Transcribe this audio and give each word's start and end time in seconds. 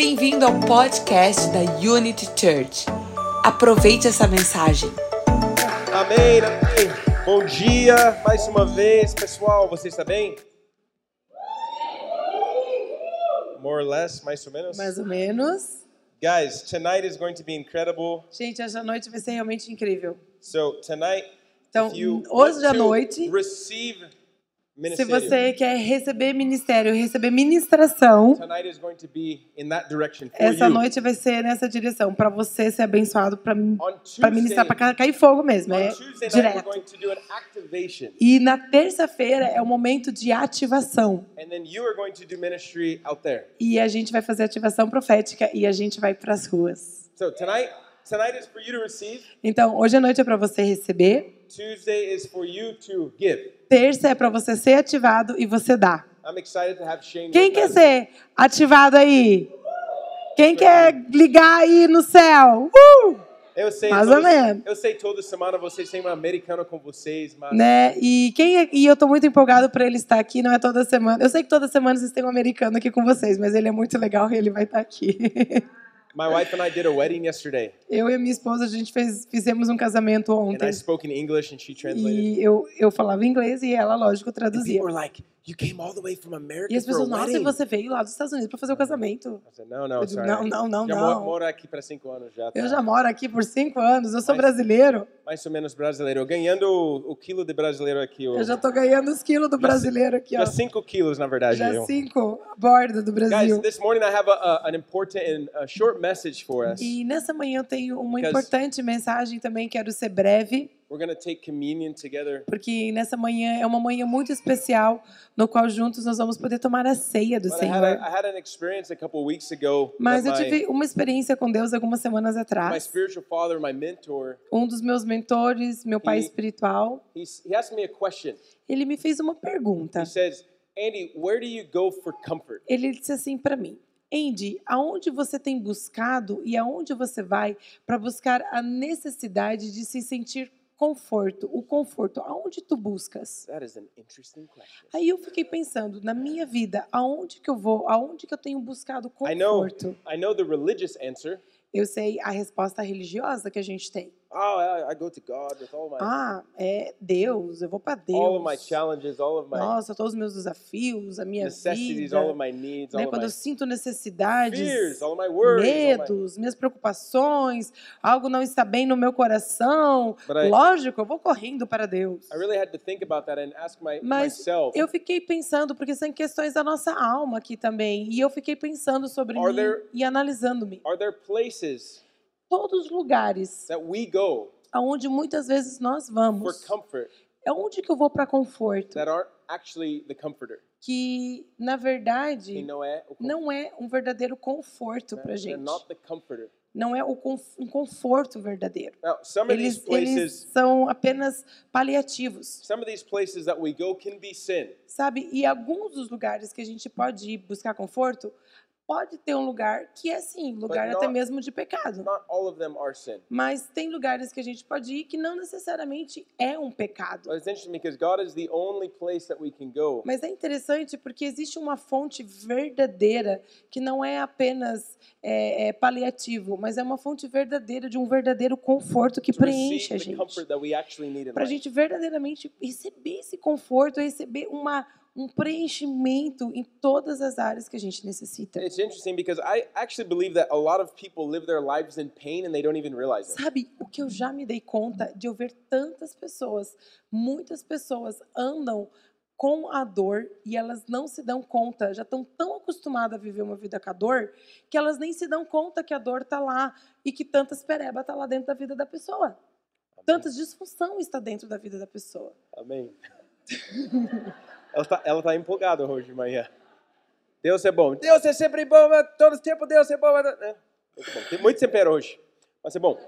Bem-vindo 0.00 0.46
ao 0.46 0.60
podcast 0.60 1.50
da 1.50 1.58
Unity 1.80 2.26
Church. 2.26 2.86
Aproveite 3.42 4.06
essa 4.06 4.28
mensagem. 4.28 4.88
Amém, 5.92 6.38
amém. 6.38 7.24
Bom 7.24 7.44
dia, 7.44 7.96
mais 8.24 8.46
uma 8.46 8.64
vez, 8.64 9.12
pessoal. 9.12 9.68
Você 9.68 9.88
está 9.88 10.04
bem? 10.04 10.36
More 13.60 13.82
or 13.82 13.90
less, 13.90 14.24
mais 14.24 14.46
ou 14.46 14.52
menos. 14.52 14.76
Mais 14.76 14.98
ou 14.98 15.04
menos. 15.04 15.84
Guys, 16.22 16.62
tonight 16.62 17.04
is 17.04 17.16
going 17.16 17.34
to 17.34 17.42
be 17.42 17.56
incredible. 17.56 18.22
Gente, 18.30 18.62
essa 18.62 18.84
noite 18.84 19.10
vai 19.10 19.18
ser 19.18 19.32
realmente 19.32 19.68
incrível. 19.72 20.16
So 20.40 20.74
tonight, 20.74 21.28
Então, 21.70 21.90
hoje 22.30 22.64
à 22.64 22.72
noite, 22.72 23.28
receive 23.30 24.06
Se 24.94 25.04
você 25.04 25.52
quer 25.52 25.76
receber 25.76 26.32
ministério, 26.32 26.94
receber 26.94 27.30
ministração, 27.30 28.38
essa 30.34 30.68
noite 30.68 31.00
vai 31.00 31.14
ser 31.14 31.42
nessa 31.42 31.68
direção, 31.68 32.14
para 32.14 32.28
você 32.28 32.70
ser 32.70 32.82
abençoado, 32.82 33.36
para 33.36 33.56
ministrar, 34.30 34.64
para 34.64 34.94
cair 34.94 35.12
fogo 35.12 35.42
mesmo, 35.42 35.74
é 35.74 35.90
direto. 36.32 36.70
E 38.20 38.38
na 38.38 38.56
terça-feira 38.56 39.46
é 39.46 39.60
o 39.60 39.66
momento 39.66 40.12
de 40.12 40.30
ativação. 40.30 41.26
E 43.58 43.80
a 43.80 43.88
gente 43.88 44.12
vai 44.12 44.22
fazer 44.22 44.44
ativação 44.44 44.88
profética 44.88 45.50
e 45.52 45.66
a 45.66 45.72
gente 45.72 46.00
vai 46.00 46.14
para 46.14 46.32
as 46.32 46.46
ruas. 46.46 47.10
Então, 49.42 49.76
hoje 49.76 49.96
à 49.96 50.00
noite 50.00 50.20
é 50.20 50.24
para 50.24 50.36
você 50.36 50.62
receber, 50.62 51.44
Tuesday 51.48 52.14
is 52.14 52.26
for 52.26 52.46
you 52.46 52.74
to 52.74 53.12
give. 53.18 53.57
Terça 53.68 54.08
é 54.08 54.14
para 54.14 54.28
você 54.30 54.56
ser 54.56 54.74
ativado 54.74 55.34
e 55.38 55.46
você 55.46 55.76
dá. 55.76 56.04
Quem 57.32 57.50
quer 57.52 57.68
ser 57.68 58.08
ativado 58.36 58.96
aí? 58.96 59.48
Quem 60.36 60.54
quer 60.54 60.94
ligar 61.12 61.60
aí 61.62 61.86
no 61.88 62.02
céu? 62.02 62.70
Uh! 62.74 63.16
Eu 63.56 63.72
sei, 63.72 63.90
Mais 63.90 64.08
ou 64.08 64.22
menos. 64.22 64.62
eu 64.64 64.76
sei 64.76 64.94
toda 64.94 65.20
semana 65.20 65.58
vocês 65.58 65.90
têm 65.90 66.00
um 66.00 66.06
americano 66.06 66.64
com 66.64 66.78
vocês, 66.78 67.34
mas 67.36 67.56
Né? 67.56 67.92
E 68.00 68.32
quem 68.36 68.56
é- 68.56 68.68
e 68.72 68.86
eu 68.86 68.96
tô 68.96 69.08
muito 69.08 69.26
empolgado 69.26 69.68
para 69.68 69.84
ele 69.84 69.96
estar 69.96 70.16
aqui, 70.20 70.42
não 70.42 70.52
é 70.52 70.60
toda 70.60 70.84
semana. 70.84 71.24
Eu 71.24 71.28
sei 71.28 71.42
que 71.42 71.48
toda 71.48 71.66
semana 71.66 71.98
vocês 71.98 72.12
têm 72.12 72.24
um 72.24 72.28
americano 72.28 72.76
aqui 72.76 72.88
com 72.88 73.04
vocês, 73.04 73.36
mas 73.36 73.56
ele 73.56 73.66
é 73.66 73.72
muito 73.72 73.98
legal 73.98 74.30
e 74.30 74.36
ele 74.36 74.50
vai 74.50 74.62
estar 74.62 74.78
aqui. 74.78 75.18
my 76.14 76.28
wife 76.28 76.52
and 76.54 76.62
I 76.62 76.70
did 76.70 76.86
a 76.86 76.90
wedding 76.92 77.24
yesterday, 77.26 77.72
Eu 77.90 78.08
e 78.10 78.18
minha 78.18 78.32
esposa, 78.32 78.64
a 78.64 78.68
gente 78.68 78.92
fez, 78.92 79.26
fizemos 79.30 79.68
um 79.68 79.76
casamento 79.76 80.32
and 80.32 80.36
ontem. 80.54 80.68
I 80.68 80.72
spoke 80.72 81.06
in 81.06 81.12
English 81.12 81.54
and 81.54 81.58
she 81.58 81.74
translated. 81.74 82.18
E 82.18 82.42
eu, 82.42 82.66
eu 82.78 82.90
falava 82.90 83.24
inglês 83.24 83.62
e 83.62 83.74
ela, 83.74 83.94
lógico, 83.96 84.30
And 84.30 84.32
traduzia. 84.32 84.74
people 84.80 84.92
were 84.92 84.94
like, 84.94 85.22
"You 85.48 85.56
came 85.56 85.80
all 85.80 85.94
the 85.94 86.00
way 86.02 86.14
from 86.16 86.34
America 86.34 86.72
E 86.72 86.76
as 86.76 86.84
a 86.84 86.86
pessoas, 86.86 87.08
nossa, 87.08 87.24
e 87.30 87.32
wedding?" 87.34 87.44
você 87.44 87.64
veio 87.64 87.90
lá 87.90 88.02
dos 88.02 88.12
Estados 88.12 88.32
Unidos 88.32 88.50
para 88.50 88.58
fazer 88.58 88.72
o 88.72 88.76
casamento? 88.76 89.40
"No, 89.68 89.88
no, 89.88 89.94
Eu 89.94 90.04
digo, 90.04 90.22
não, 90.22 90.44
não, 90.44 90.68
não, 90.68 90.86
já 90.88 90.94
não. 90.94 91.00
Moro, 91.14 91.24
moro 91.24 91.46
aqui 91.46 91.66
para 91.66 91.80
cinco 91.80 92.10
anos 92.10 92.34
já. 92.34 92.46
Eu 92.54 92.62
tá? 92.62 92.66
já 92.68 92.82
moro 92.82 93.08
aqui 93.08 93.28
por 93.28 93.42
cinco 93.44 93.80
anos, 93.80 94.12
eu 94.12 94.20
sou 94.20 94.34
Mas- 94.34 94.44
brasileiro. 94.44 95.06
Mais 95.24 95.44
ou 95.44 95.52
menos 95.52 95.74
brasileiro. 95.74 96.20
Eu 96.20 96.26
Ganhando 96.26 96.62
o, 96.62 97.12
o 97.12 97.16
quilo 97.16 97.44
de 97.44 97.52
brasileiro 97.52 98.00
aqui. 98.00 98.26
o- 98.26 98.36
Eu 98.38 98.44
já 98.44 98.56
tô 98.56 98.70
ganhando 98.72 99.10
os 99.10 99.22
quilos 99.22 99.48
do 99.50 99.58
brasileiro 99.58 100.16
aqui, 100.16 100.34
ó. 100.36 100.40
já 100.40 100.46
cinco 100.46 100.82
quilos, 100.82 101.18
na 101.18 101.26
verdade. 101.26 101.58
Já 101.58 101.72
eu. 101.72 101.84
cinco 101.84 102.40
borda 102.56 103.02
do 103.02 103.12
Guys, 103.12 103.28
Brasil. 103.28 103.58
this 103.60 103.78
morning 103.78 104.00
I 104.00 104.14
have 104.14 104.28
a, 104.28 104.32
a, 104.34 104.68
an 104.68 104.74
important 104.74 105.18
and 105.24 105.48
a 105.54 105.66
short 105.66 106.00
message 106.00 106.44
for 106.44 106.66
us. 106.66 106.80
E 106.80 107.04
nessa 107.04 107.32
manhã 107.34 107.60
eu 107.60 107.64
tenho 107.64 108.00
uma 108.00 108.20
importante 108.20 108.82
mensagem 108.82 109.38
também, 109.38 109.68
quero 109.68 109.92
ser 109.92 110.08
breve, 110.08 110.70
We're 110.90 110.96
going 111.04 111.14
to 111.14 111.20
take 111.22 111.42
communion 111.44 111.92
together. 111.92 112.44
porque 112.46 112.90
nessa 112.92 113.14
manhã 113.14 113.58
é 113.60 113.66
uma 113.66 113.78
manhã 113.78 114.06
muito 114.06 114.32
especial, 114.32 115.02
no 115.36 115.46
qual 115.46 115.68
juntos 115.68 116.06
nós 116.06 116.16
vamos 116.16 116.38
poder 116.38 116.58
tomar 116.58 116.86
a 116.86 116.94
ceia 116.94 117.38
do 117.38 117.50
But 117.50 117.62
I 117.62 117.66
had, 117.66 117.84
a, 117.84 117.90
Senhor. 117.90 118.08
I 118.08 118.10
had 118.10 118.24
an 118.24 118.38
experience 118.38 118.90
a 118.90 118.96
couple 118.96 119.22
weeks 119.22 119.52
ago. 119.52 119.92
Mas 119.98 120.24
eu 120.24 120.32
my- 120.32 120.38
tive 120.38 120.66
uma 120.66 120.84
experiência 120.86 121.36
com 121.36 121.52
Deus 121.52 121.74
algumas 121.74 122.00
semanas 122.00 122.36
my 122.36 122.40
atrás. 122.40 122.84
spiritual 122.84 123.22
father, 123.28 123.60
my 123.60 123.72
mentor, 123.72 124.38
Um 124.50 124.66
dos 124.66 124.80
meus 124.80 125.04
mentores, 125.04 125.84
meu 125.84 126.00
pai 126.00 126.16
E- 126.18 126.20
espiritual, 126.20 127.04
he 127.14 127.54
asked 127.54 127.76
me 127.76 127.84
a 127.84 127.88
question. 127.88 128.34
ele 128.66 128.86
me 128.86 128.96
fez 128.96 129.20
uma 129.20 129.34
pergunta. 129.34 130.00
He 130.02 130.06
says, 130.06 130.42
Andy, 130.78 131.12
where 131.14 131.38
do 131.38 131.46
you 131.46 131.66
go 131.70 131.90
for 131.92 132.14
comfort? 132.26 132.62
Ele 132.66 132.92
disse 132.92 133.12
assim 133.12 133.36
para 133.36 133.56
mim: 133.56 133.78
Andy, 134.10 134.58
aonde 134.64 135.10
você 135.10 135.38
tem 135.38 135.58
buscado 135.60 136.40
e 136.46 136.56
aonde 136.56 136.94
você 136.94 137.22
vai 137.22 137.58
para 137.86 137.98
buscar 137.98 138.42
a 138.50 138.62
necessidade 138.62 139.70
de 139.70 139.84
se 139.84 140.00
sentir 140.00 140.50
conforto, 140.78 141.50
o 141.52 141.60
conforto, 141.60 142.20
aonde 142.20 142.62
tu 142.62 142.76
buscas? 142.76 143.46
Aí 144.94 145.08
eu 145.08 145.18
fiquei 145.18 145.44
pensando, 145.44 146.00
na 146.00 146.14
minha 146.14 146.46
vida, 146.46 146.86
aonde 146.92 147.40
que 147.40 147.50
eu 147.50 147.56
vou, 147.56 147.88
aonde 147.88 148.28
que 148.28 148.32
eu 148.32 148.38
tenho 148.38 148.60
buscado 148.60 149.12
I 149.28 149.34
know, 149.34 149.62
conforto? 149.62 149.96
I 150.08 150.16
know 150.16 150.34
the 150.34 150.44
religious 150.44 150.96
answer. 151.02 151.42
Eu 151.74 151.84
sei 151.84 152.20
a 152.20 152.30
resposta 152.30 152.80
religiosa 152.80 153.50
que 153.50 153.58
a 153.58 153.62
gente 153.62 153.90
tem. 153.90 154.12
Oh, 154.30 154.58
I, 154.60 154.90
I 154.90 154.94
go 154.94 155.08
to 155.08 155.20
God 155.26 155.58
with 155.58 155.72
all 155.72 155.88
my, 155.88 155.96
Ah, 156.02 156.42
é 156.58 156.94
Deus, 157.00 157.62
eu 157.62 157.68
vou 157.70 157.80
para 157.80 157.98
all 158.12 158.36
of 158.36 158.44
my 158.44 158.50
Deus. 158.56 158.66
challenges, 158.68 159.18
all 159.18 159.38
of 159.38 159.48
my 159.50 159.56
Nossa, 159.58 159.94
todos 159.94 160.12
os 160.12 160.18
meus 160.18 160.34
desafios, 160.34 161.18
a 161.18 161.24
minha 161.24 161.44
necessities, 161.44 161.96
vida. 162.10 162.18
all 162.18 162.28
of 162.28 162.38
my 162.38 162.52
needs, 162.52 162.92
Né, 162.92 163.00
all 163.00 163.04
of 163.06 163.10
quando 163.10 163.22
my 163.22 163.26
eu 163.26 163.30
sinto 163.30 163.64
necessidades, 163.64 164.60
fears, 164.60 165.00
all 165.00 165.12
of 165.14 165.22
my 165.22 165.28
worries. 165.34 165.64
all 165.66 165.72
my- 165.92 165.96
medos, 165.98 166.36
minhas 166.36 166.54
preocupações, 166.54 167.72
algo 168.02 168.28
não 168.28 168.42
está 168.42 168.66
bem 168.66 168.86
no 168.86 168.98
meu 168.98 169.14
coração, 169.14 170.14
But 170.26 170.36
I- 170.36 170.48
lógico, 170.50 171.00
eu 171.00 171.06
vou 171.06 171.18
correndo 171.18 171.66
para 171.66 171.86
Deus. 171.86 172.26
I 172.30 172.36
really 172.36 172.58
had 172.58 172.70
to 172.72 172.78
think 172.78 173.02
about 173.02 173.24
that 173.26 173.40
and 173.40 173.52
ask 173.56 173.80
my, 173.80 173.98
Mas 174.02 174.36
myself, 174.38 174.78
eu 174.78 174.86
fiquei 174.88 175.22
pensando, 175.22 175.74
porque 175.74 175.94
são 175.94 176.12
questões 176.12 176.52
da 176.52 176.62
nossa 176.62 176.92
alma 176.92 177.38
aqui 177.38 177.56
também, 177.56 178.06
e 178.10 178.20
eu 178.20 178.28
fiquei 178.28 178.54
pensando 178.54 179.08
sobre 179.08 179.38
mim 179.40 179.54
there- 179.54 179.84
e 179.92 180.04
analisando-me. 180.04 180.82
are 180.86 180.98
there 180.98 181.12
places 181.12 182.06
Todos 182.48 182.86
os 182.86 182.90
lugares 182.90 183.66
that 183.66 183.82
we 183.82 184.06
go 184.06 184.50
aonde 184.72 185.08
muitas 185.08 185.48
vezes 185.48 185.78
nós 185.80 186.06
for 186.06 186.14
vamos, 186.14 186.64
comfort 186.64 187.08
é 187.46 187.52
onde 187.52 187.80
que 187.82 187.90
eu 187.90 187.96
vou 187.96 188.10
para 188.10 188.26
conforto, 188.26 188.94
that 188.94 189.08
aren't 189.08 189.30
actually 189.48 190.00
the 190.06 190.14
comforter? 190.14 190.62
que 190.80 191.46
na 191.58 191.76
Que 191.76 191.82
verdade 191.82 192.62
não 192.62 192.84
é 192.84 193.04
o 193.08 193.16
não 193.20 193.50
é 193.52 193.72
um 193.78 193.88
verdadeiro 193.88 194.36
conforto 194.36 195.16
para 195.16 195.24
They're 195.34 195.38
gente. 195.38 195.58
not 195.60 195.86
the 195.88 195.94
comforter. 195.94 196.50
Não 196.74 196.94
é 196.94 197.02
o 197.02 197.16
conf- 197.16 197.58
um 197.58 197.66
conforto 197.66 198.38
verdadeiro. 198.40 198.96
Now, 199.02 199.16
some 199.24 199.50
of 199.50 199.56
these 199.58 199.78
Eles, 199.80 199.88
eles 199.88 200.14
places, 200.14 200.32
são 200.52 200.88
apenas 200.88 201.44
paliativos, 201.72 202.46
some 202.62 202.82
of 202.82 202.86
these 202.90 203.02
places 203.04 203.46
that 203.46 203.58
we 203.60 203.72
go 203.72 203.94
can 203.96 204.18
be 204.18 204.34
sin. 204.34 204.68
sabe? 204.86 205.28
E 205.32 205.44
alguns 205.46 205.92
dos 205.94 206.10
lugares 206.10 206.52
que 206.52 206.60
a 206.60 206.64
gente 206.64 206.88
pode 206.88 207.30
ir 207.30 207.38
buscar 207.38 207.74
conforto, 207.74 208.32
pode 208.88 209.18
ter 209.18 209.34
um 209.34 209.44
lugar 209.44 209.92
que 209.94 210.08
é 210.08 210.18
sim, 210.18 210.54
lugar 210.54 210.88
até 210.88 211.06
mesmo 211.06 211.42
de 211.42 211.52
pecado. 211.52 212.02
Mas 213.28 213.68
tem 213.68 213.90
lugares 213.90 214.32
que 214.32 214.40
a 214.40 214.42
gente 214.42 214.64
pode 214.64 214.94
ir 214.94 215.04
que 215.04 215.18
não 215.18 215.36
necessariamente 215.36 216.26
é 216.38 216.58
um 216.58 216.70
pecado. 216.70 217.30
Mas 220.06 220.22
é 220.22 220.28
interessante 220.28 220.96
porque 220.96 221.26
existe 221.26 221.58
uma 221.58 221.76
fonte 221.76 222.22
verdadeira 222.22 223.42
que 223.70 223.78
não 223.78 224.02
é 224.02 224.20
apenas 224.20 224.98
é, 225.22 225.68
é, 225.68 225.72
paliativo, 225.74 226.56
mas 226.56 226.78
é 226.78 226.82
uma 226.82 226.96
fonte 226.96 227.28
verdadeira 227.28 227.90
de 227.90 227.98
um 227.98 228.06
verdadeiro 228.06 228.56
conforto 228.56 229.20
que 229.20 229.34
preenche 229.34 229.92
a 229.92 229.98
gente. 229.98 230.16
para 231.34 231.42
a 231.42 231.46
gente 231.46 231.68
verdadeiramente 231.68 232.50
receber 232.62 233.18
esse 233.18 233.36
conforto, 233.36 234.00
receber 234.00 234.46
uma, 234.48 234.86
um 235.18 235.26
preenchimento 235.26 236.52
em 236.54 236.62
todas 236.62 237.20
as 237.20 237.40
áreas 237.40 237.68
que 237.68 237.76
a 237.76 237.80
gente 237.80 238.06
necessita. 238.06 238.62
It's 238.62 238.78
interesting 238.78 239.16
because 239.16 239.40
I 239.40 239.66
actually 239.74 240.08
believe 240.08 240.34
that 240.34 240.48
a 240.52 240.56
lot 240.56 240.80
of 240.80 240.94
people 240.94 241.28
live 241.28 241.44
their 241.44 241.60
lives 241.60 241.98
in 241.98 242.08
pain 242.08 242.46
and 242.46 242.52
they 242.52 242.62
don't 242.62 242.78
even 242.78 242.94
realize 242.94 243.28
it. 243.32 243.42
Sabe, 243.42 243.68
o 243.80 243.86
que 243.86 244.00
eu 244.00 244.08
já 244.08 244.32
me 244.32 244.46
dei 244.46 244.60
conta 244.60 245.12
de 245.16 245.26
eu 245.26 245.34
ver 245.34 245.50
tantas 245.68 246.14
pessoas, 246.14 246.76
muitas 247.10 247.64
pessoas 247.64 248.22
andam 248.36 248.88
com 249.36 249.72
a 249.72 249.82
dor 249.82 250.30
e 250.46 250.56
elas 250.56 250.84
não 250.88 251.08
se 251.08 251.22
dão 251.22 251.42
conta, 251.42 251.92
já 251.92 252.02
estão 252.02 252.24
tão 252.24 252.56
acostumadas 252.56 253.18
a 253.18 253.22
viver 253.22 253.42
uma 253.42 253.56
vida 253.56 253.80
com 253.80 253.90
a 253.90 253.92
dor, 253.92 254.32
que 254.70 254.78
elas 254.78 254.98
nem 254.98 255.12
se 255.12 255.26
dão 255.26 255.44
conta 255.44 255.82
que 255.82 255.94
a 255.94 255.98
dor 255.98 256.22
está 256.22 256.38
lá 256.38 256.74
e 257.04 257.10
que 257.10 257.24
tantas 257.24 257.64
pereba 257.64 258.02
está 258.02 258.14
lá 258.14 258.26
dentro 258.26 258.46
da 258.46 258.54
vida 258.54 258.76
da 258.76 258.86
pessoa. 258.86 259.36
Tantas 260.06 260.36
disfunção 260.36 261.00
está 261.00 261.18
dentro 261.18 261.48
da 261.48 261.56
vida 261.56 261.76
da 261.76 261.86
pessoa. 261.86 262.32
Amém. 262.56 262.94
ela, 264.78 264.84
tá, 264.84 265.00
ela 265.04 265.22
tá 265.22 265.34
empolgada 265.34 265.84
hoje 265.84 266.06
de 266.06 266.14
manhã. 266.14 266.48
Deus 267.42 267.64
é 267.64 267.72
bom. 267.72 267.94
Deus 267.96 268.24
é 268.24 268.32
sempre 268.32 268.64
bom, 268.64 268.88
mas 268.88 269.06
todo 269.16 269.34
o 269.34 269.38
tempo 269.40 269.66
Deus 269.66 269.90
é 269.90 269.96
bom. 269.96 270.12
mas- 270.12 270.26
é, 270.26 270.54
muito 270.96 271.12
bom. 271.14 271.20
Tem 271.28 271.38
muito 271.42 271.58
tempero 271.58 271.90
hoje. 271.92 272.20
Vai 272.62 272.70
ser 272.72 272.78
bom. 272.78 272.98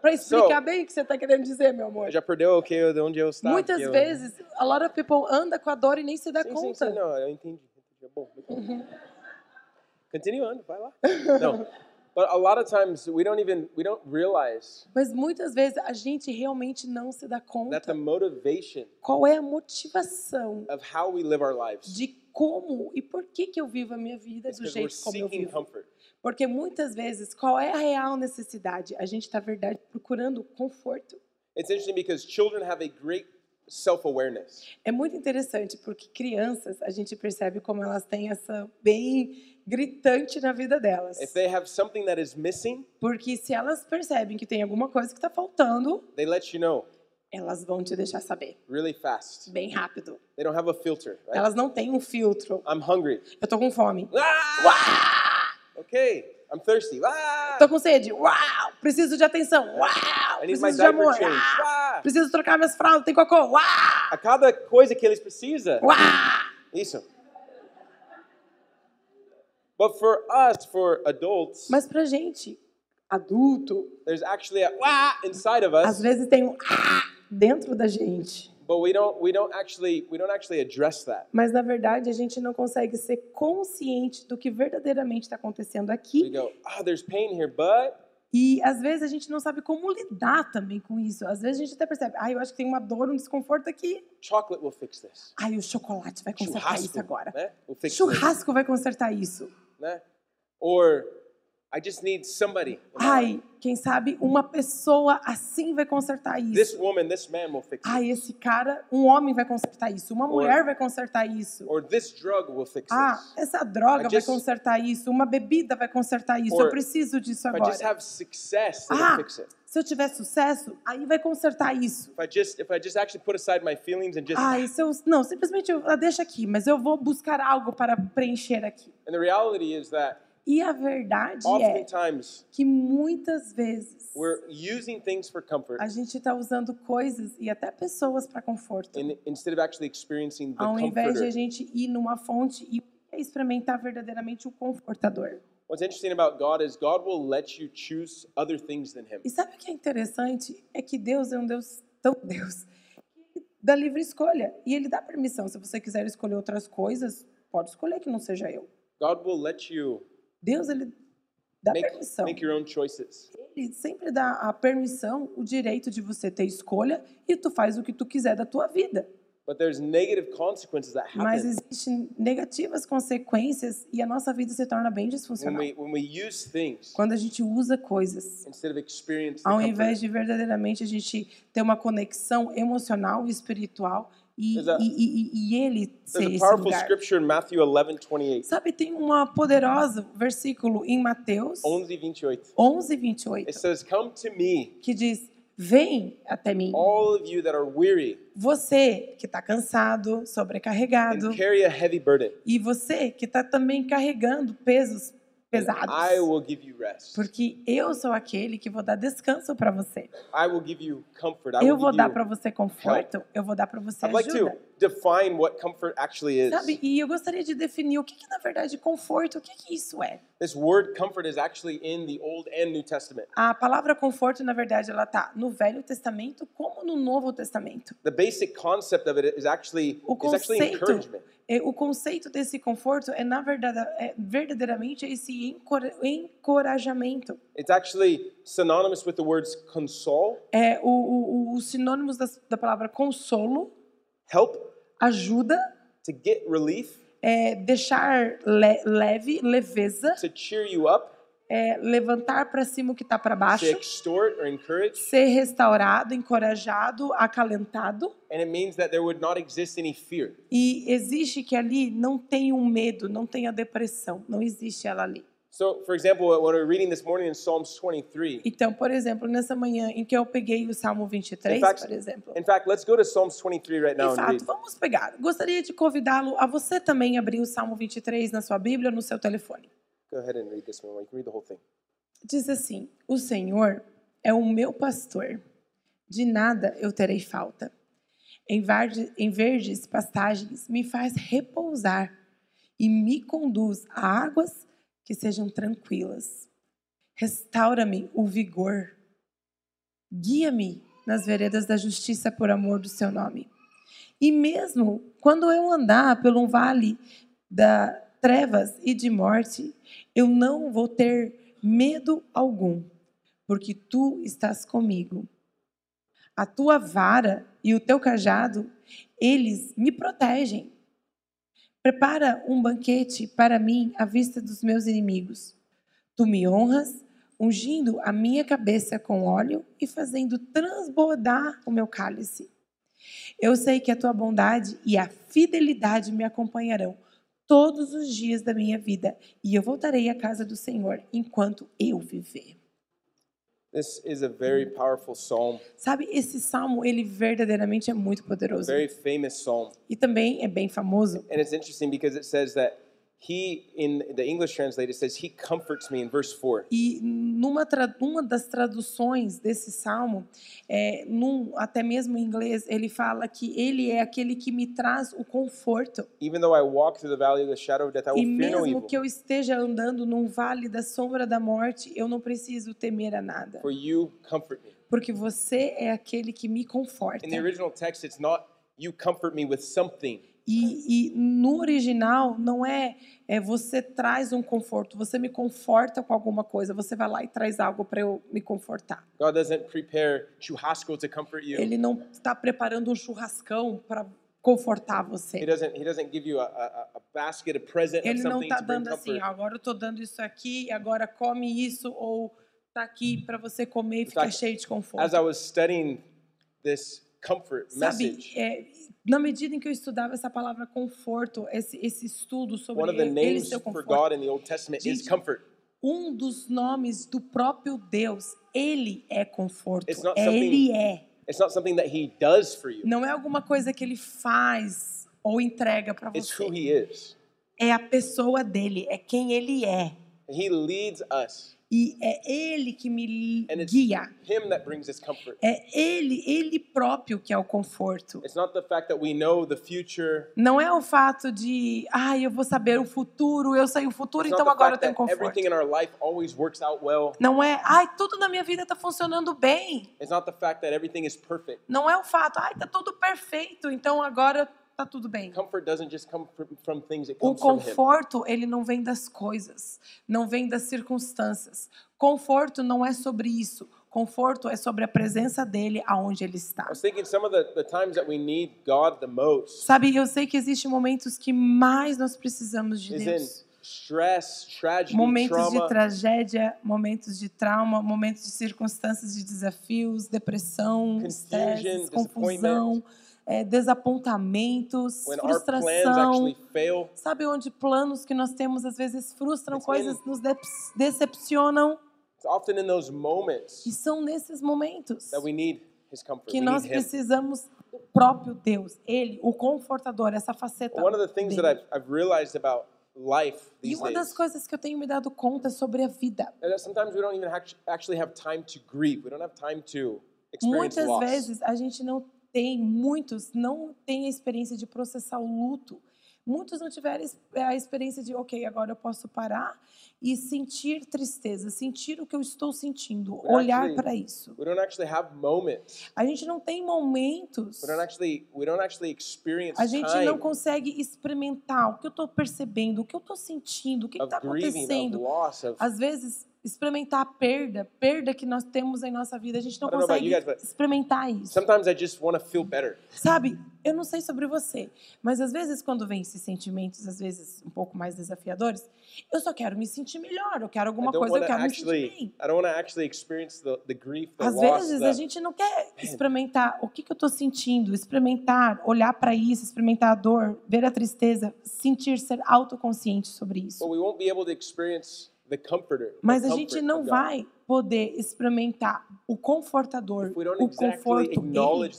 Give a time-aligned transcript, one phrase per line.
[0.00, 2.10] Para explicar bem o que você está querendo dizer, meu amor.
[2.10, 3.52] Já perdeu o que de onde eu estava?
[3.54, 6.42] Muitas eu- vezes, a lot of people anda com a dor e nem se dá
[6.42, 6.86] Sim, sim, conta.
[6.90, 7.60] sim, não, eu entendi.
[8.02, 8.30] É bom.
[8.48, 8.86] Uhum.
[10.12, 10.92] Continuando, vai lá.
[11.40, 11.66] Não.
[12.14, 15.92] But a lot of times we don't even we don't realize Mas muitas vezes a
[15.92, 21.12] gente realmente não se dá that conta the motivation qual é a motivação of how
[21.12, 24.48] we live our lives de como e por que, que eu vivo a minha vida
[24.48, 25.52] It's do jeito como eu vivo.
[25.52, 25.86] comfort.
[26.20, 28.96] Porque muitas vezes, qual é a real necessidade?
[28.96, 31.20] A gente está, verdade, procurando conforto.
[31.56, 33.26] It's interesting because children have a great
[33.68, 34.62] self-awareness.
[34.84, 40.52] É muito interessante porque crianças, a gente percebe como elas têm essa bem gritante na
[40.52, 41.20] vida delas.
[41.20, 45.08] If they have something that is missing, Porque se elas percebem que tem alguma coisa
[45.08, 46.86] que está faltando, they let you know
[47.32, 49.50] elas vão te deixar saber really fast.
[49.50, 50.20] bem rápido.
[50.36, 51.18] They don't have a filter.
[51.26, 51.36] Right?
[51.36, 52.62] Elas não têm um filtro.
[52.66, 53.20] I'm hungry.
[53.40, 54.08] Eu tô com fome.
[54.14, 55.54] Ah!
[55.76, 56.24] Okay.
[56.52, 57.00] I'm thirsty.
[57.04, 57.56] Ah!
[57.58, 58.12] Tô com sede.
[58.12, 58.32] Uau!
[58.80, 59.66] Preciso de atenção.
[59.76, 60.40] Uau!
[60.40, 61.14] Preciso de amor.
[61.14, 61.34] changed.
[61.34, 61.94] Ah!
[61.96, 62.00] Ah!
[62.02, 63.04] Preciso trocar minhas fraldas.
[63.04, 63.36] Tem cocô.
[63.36, 63.60] Uau!
[64.10, 65.80] A cada coisa que eles precisam.
[65.82, 65.96] Uau!
[66.72, 67.02] Isso.
[69.88, 72.58] But for us, for adults, Mas pra gente,
[73.10, 77.86] adulto, there's actually a wah inside of às us, vezes tem um ah dentro da
[77.86, 78.50] gente.
[78.66, 81.26] but we don't we don't actually we don't actually address that.
[81.32, 85.94] Mas na verdade a gente não consegue ser consciente do que verdadeiramente está acontecendo We
[85.94, 86.30] aqui.
[86.30, 87.94] go, ah, there's pain here, but
[88.36, 91.24] E às vezes a gente não sabe como lidar também com isso.
[91.24, 93.68] Às vezes a gente até percebe, ah, eu acho que tem uma dor, um desconforto
[93.68, 94.04] aqui.
[94.20, 95.32] chocolate will fix this.
[95.38, 97.32] Ai, o chocolate vai consertar isso Churrasco, agora.
[97.32, 97.52] né?
[97.68, 99.48] Will fix this, Churrasco vai consertar isso.
[99.78, 100.00] Né?
[100.60, 101.04] Or
[101.76, 102.78] I just need somebody.
[102.94, 106.78] Ai, quem sabe uma pessoa assim vai consertar This isso.
[106.80, 107.88] woman, this man will fix it.
[107.88, 110.14] Ai, esse cara, um homem vai consertar isso.
[110.14, 111.64] Uma mulher vai consertar isso.
[111.68, 113.38] Or this drug will fix Ah, this.
[113.48, 115.10] essa droga I vai just- consertar isso.
[115.10, 116.54] Uma bebida vai consertar isso.
[116.54, 117.88] Or Eu preciso disso If I just agora.
[117.90, 119.48] have success, Ah, fix it.
[119.74, 122.12] Se eu tiver sucesso, aí vai consertar isso.
[122.12, 124.80] If I just if I just actually put aside my feelings and just Ai, se
[124.80, 128.92] eu, não, simplesmente eu, ah, deixa aqui, mas eu vou buscar algo para preencher aqui.
[129.08, 131.84] and the reality is that E a verdade é
[132.52, 137.72] que muitas vezes we're using things for comfort a gente está usando coisas e até
[137.72, 141.88] pessoas para conforto, in, instead of actually experiencing the ao invés de a gente ir
[141.88, 142.80] numa fonte e
[143.18, 145.40] experimentar verdadeiramente o confortador.
[145.68, 149.20] What's interesting about God is God will let you choose other things than Him.
[149.24, 150.62] E sabe o que é interessante?
[150.74, 152.66] É que Deus é um Deus tão Deus
[153.32, 154.54] que dá livre escolha.
[154.66, 155.48] E Ele dá permissão.
[155.48, 158.68] Se você quiser escolher outras coisas, pode escolher que não seja eu.
[159.00, 160.06] God will let you
[160.42, 160.92] Deus, Ele
[161.62, 162.26] dá make, permissão.
[162.26, 163.32] make your own choices.
[163.56, 167.82] Ele sempre dá a permissão, o direito de você ter escolha e tu faz o
[167.82, 169.08] que tu quiser da tua vida.
[169.46, 174.64] But there's negative consequences that Mas happen existem negativas consequências e a nossa vida se
[174.66, 175.60] torna bem when disfuncional.
[175.60, 180.00] we when we use things Quando a gente usa coisas, instead of experiencing ao invés
[180.00, 185.54] de verdadeiramente a gente ter uma conexão emocional e espiritual e, a- e, e, e
[185.62, 186.80] ele ser esse powerful lugar.
[186.80, 188.42] scripture in Matthew 11:28.
[188.44, 192.40] Sabe, tem uma poderosa versículo em Mateus 11:28.
[192.58, 197.42] 11, 28, It says, "Come to me, que diz, vem até mim, all of you
[197.42, 203.10] that are weary você que está cansado, sobrecarregado, and carry a heavy burden, e você
[203.10, 205.12] que está também carregando pesos
[205.54, 205.94] pesados.
[205.94, 207.14] I will give you rest.
[207.14, 210.10] Porque eu sou aquele que vou dar descanso para você.
[210.34, 211.54] I will give you comfort.
[211.54, 214.58] I Eu will vou give dar para você conforto, eu vou dar para você ajuda.
[214.88, 216.50] Define what comfort actually is.
[216.50, 216.78] Sabe?
[216.82, 220.02] E eu gostaria de definir o que, que na verdade conforto, o que, que isso
[220.02, 220.20] é.
[220.40, 223.28] This word comfort is actually in the Old and New Testament.
[223.36, 227.94] A palavra conforto, na verdade, ela tá no Velho Testamento como no Novo Testamento.
[228.02, 231.22] The basic concept of it is actually O is actually conceito, encouragement.
[231.48, 237.38] é, o conceito desse conforto é na verdade é verdadeiramente esse encora- encorajamento.
[237.56, 242.56] It's actually synonymous with the words console, É o, o- o- os sinônimos das- da
[242.56, 243.72] palavra consolo,
[244.32, 244.56] help,
[245.04, 245.56] ajuda,
[246.04, 251.06] to get relief, é, deixar le- leve, leveza, to cheer you up,
[251.48, 254.96] é, levantar para cima o que está para to baixo, extort or encourage.
[254.98, 258.06] ser restaurado, encorajado, acalentado.
[258.30, 260.32] And it means that there would not exist any fear.
[260.50, 265.02] E existe que ali não tem um medo, não tem a depressão, não existe ela
[265.02, 265.24] ali.
[265.56, 268.40] So, for example, what we're reading this morning in Psalms 23.
[268.44, 271.92] Então, por exemplo, nessa manhã em que eu peguei o Salmo 23, In fact, por
[271.92, 272.34] exemplo.
[272.36, 274.44] in fact, let's go to Psalms 23 right now read.
[274.44, 275.14] vamos pegar.
[275.20, 279.00] Gostaria de convidá-lo a você também abrir o Salmo 23 na sua Bíblia ou no
[279.00, 279.70] seu telefone.
[280.10, 280.98] Go ahead and read this one.
[280.98, 281.58] You can read the whole thing.
[282.24, 283.80] Diz assim: O Senhor
[284.24, 285.40] é o meu pastor,
[286.08, 287.70] de nada eu terei falta.
[288.50, 292.12] Em, varde- em verdes pastagens me faz repousar
[292.76, 294.66] e me conduz a águas
[295.04, 296.48] que sejam tranquilas.
[297.14, 298.96] Restaura-me o vigor.
[300.12, 303.48] Guia-me nas veredas da justiça por amor do seu nome.
[304.20, 306.98] E mesmo quando eu andar pelo um vale
[307.50, 309.74] da trevas e de morte,
[310.14, 312.82] eu não vou ter medo algum,
[313.46, 315.28] porque tu estás comigo.
[316.34, 318.70] A tua vara e o teu cajado,
[319.20, 320.72] eles me protegem.
[321.84, 325.54] Prepara um banquete para mim à vista dos meus inimigos.
[326.16, 327.04] Tu me honras,
[327.38, 332.50] ungindo a minha cabeça com óleo e fazendo transbordar o meu cálice.
[333.38, 336.96] Eu sei que a tua bondade e a fidelidade me acompanharão
[337.46, 339.14] todos os dias da minha vida,
[339.44, 342.56] e eu voltarei à casa do Senhor enquanto eu viver.
[343.74, 348.66] This is a very powerful psalm, Sabe, esse salmo, ele verdadeiramente é muito poderoso.
[348.66, 349.72] very famous psalm.
[349.90, 351.24] E também é bem famoso.
[351.28, 352.76] And it's interesting because it says that
[353.18, 356.66] he, in the English translate, it says, He comforts me in verse 4.
[356.70, 357.66] E numa
[358.00, 360.26] uma das traduções desse salmo,
[360.68, 365.12] é, num, até mesmo em inglês, ele fala que ele é aquele que me traz
[365.12, 366.06] o conforto.
[366.20, 368.36] Even though I walk through the valley of the shadow of death, I will E
[368.36, 368.82] fear no mesmo evil.
[368.82, 373.22] que eu esteja andando num vale da sombra da morte, eu não preciso temer a
[373.22, 373.60] nada.
[373.60, 374.74] For you comfort me.
[374.90, 377.26] Porque você é aquele que me conforta.
[377.26, 378.44] In the original text, it's not
[378.78, 380.20] you comfort me with something.
[380.46, 382.96] E, e no original não é,
[383.26, 387.28] é você traz um conforto, você me conforta com alguma coisa, você vai lá e
[387.28, 389.06] traz algo para eu me confortar.
[389.18, 391.58] God doesn't prepare churrasco to comfort you.
[391.58, 394.06] Ele não está preparando um churrascão para
[394.42, 395.46] confortar He você.
[395.46, 395.80] doesn't.
[395.80, 399.18] He doesn't give you a, a, a basket, a present Ele não está dando assim,
[399.20, 402.36] agora eu estou dando isso aqui, agora come isso, ou
[402.74, 405.16] tá aqui para você comer e ficar cheio de As I conforto.
[405.24, 406.02] was studying
[406.62, 408.66] this comfort Sabe, message, é,
[409.06, 412.98] na medida em que eu estudava essa palavra conforto, esse, esse estudo sobre one of
[412.98, 415.40] the ele, ele names ser for conforto, God in the Old Testament is Gente, comfort.
[415.82, 419.90] um dos nomes do próprio Deus, ele é conforto.
[419.90, 421.04] It's not something- ele é.
[421.28, 422.82] It's not something that He does for you.
[422.84, 426.54] Não é alguma coisa que ele faz ou entrega para It's who você.
[426.58, 427.16] He is.
[427.58, 429.92] É a pessoa dele, é quem ele é.
[430.28, 434.08] He leads us, E é ele que me guia.
[434.22, 435.36] Him that brings us comfort.
[435.42, 438.18] É ele, ele próprio que é o conforto.
[438.18, 440.28] It's not the fact that we know the future.
[440.36, 444.28] Não é o fato de, ai, eu vou saber o futuro, eu sei o futuro,
[444.28, 445.20] It's então agora eu tenho conforto.
[445.22, 447.12] everything in our life always works out well.
[447.18, 449.88] Não é, ai, tudo na minha vida está funcionando bem.
[450.00, 451.62] It's not the fact that everything is perfect.
[451.68, 455.32] Não é o fato, ai, tá tudo perfeito, então agora tá tudo bem.
[457.20, 461.70] O conforto, ele não vem das coisas, não vem das circunstâncias.
[461.96, 463.68] Conforto não é sobre isso.
[463.88, 466.64] Conforto é sobre a presença dele aonde ele está.
[466.64, 469.94] I was thinking some of the, the times that we need God the most Sabe,
[469.94, 473.44] eu sei que existem momentos que mais nós precisamos de Deus.
[473.62, 475.68] stress, tragedy, Momentos de trauma.
[475.68, 482.82] tragédia, momentos de trauma, momentos de circunstâncias de desafios, depressão, Confusion, confusão,
[483.26, 486.34] é, desapontamentos, when frustração.
[486.52, 486.88] fail.
[486.94, 490.40] Sabe onde planos que nós temos às vezes frustram, It's coisas in- nos dep-
[490.76, 491.78] decepcionam?
[492.16, 495.62] It's often in those moments E são nesses momentos that we need
[495.92, 496.26] His comfort.
[496.30, 496.68] que we nós Him.
[496.70, 500.82] precisamos do próprio Deus, Ele, o confortador, essa faceta.
[500.82, 501.66] One of the things that dele.
[501.72, 502.66] I've, I've realized about
[502.96, 506.32] life E uma das days coisas que eu tenho me dado conta sobre a vida.
[510.42, 511.00] Muitas loss.
[511.00, 515.80] vezes a gente não tem, muitos não têm a experiência de processar o luto.
[516.26, 519.60] Muitos não tiveram es- a experiência de, ok, agora eu posso parar
[520.02, 524.34] e sentir tristeza, sentir o que eu estou sentindo, We're olhar para isso.
[524.38, 525.90] We don't actually have moments.
[525.94, 530.18] A gente não tem momentos, We don't actually we don't actually experience a gente não
[530.18, 534.18] consegue experimentar o que eu estou percebendo, o que eu estou sentindo, o que está
[534.18, 535.00] grieving, of acontecendo.
[535.02, 539.40] loss, of Às vezes, experimentar a perda, perda que nós temos em nossa vida, a
[539.40, 541.32] gente não consegue guys, experimentar isso.
[541.32, 542.78] sometimes I just want to feel better.
[542.90, 544.70] Sabe, eu não sei sobre você,
[545.02, 548.68] mas às vezes quando vem esses sentimentos, às vezes um pouco mais desafiadores,
[549.10, 551.88] eu só quero me sentir melhor, eu quero alguma coisa, eu quero me sentir actually
[551.88, 552.14] bem.
[552.54, 552.88] Actually
[553.42, 556.92] the, the grief, the Às loss, vezes a gente não quer experimentar o que, que
[556.92, 562.20] eu estou sentindo, experimentar, olhar para isso, experimentar a dor, ver a tristeza, sentir, ser
[562.26, 563.60] autoconsciente sobre isso.
[563.60, 565.13] but we won't be able to experience
[566.02, 570.12] Mas a gente não vai poder experimentar o confortador,
[570.44, 571.20] o conforto
[571.60, 571.74] dele,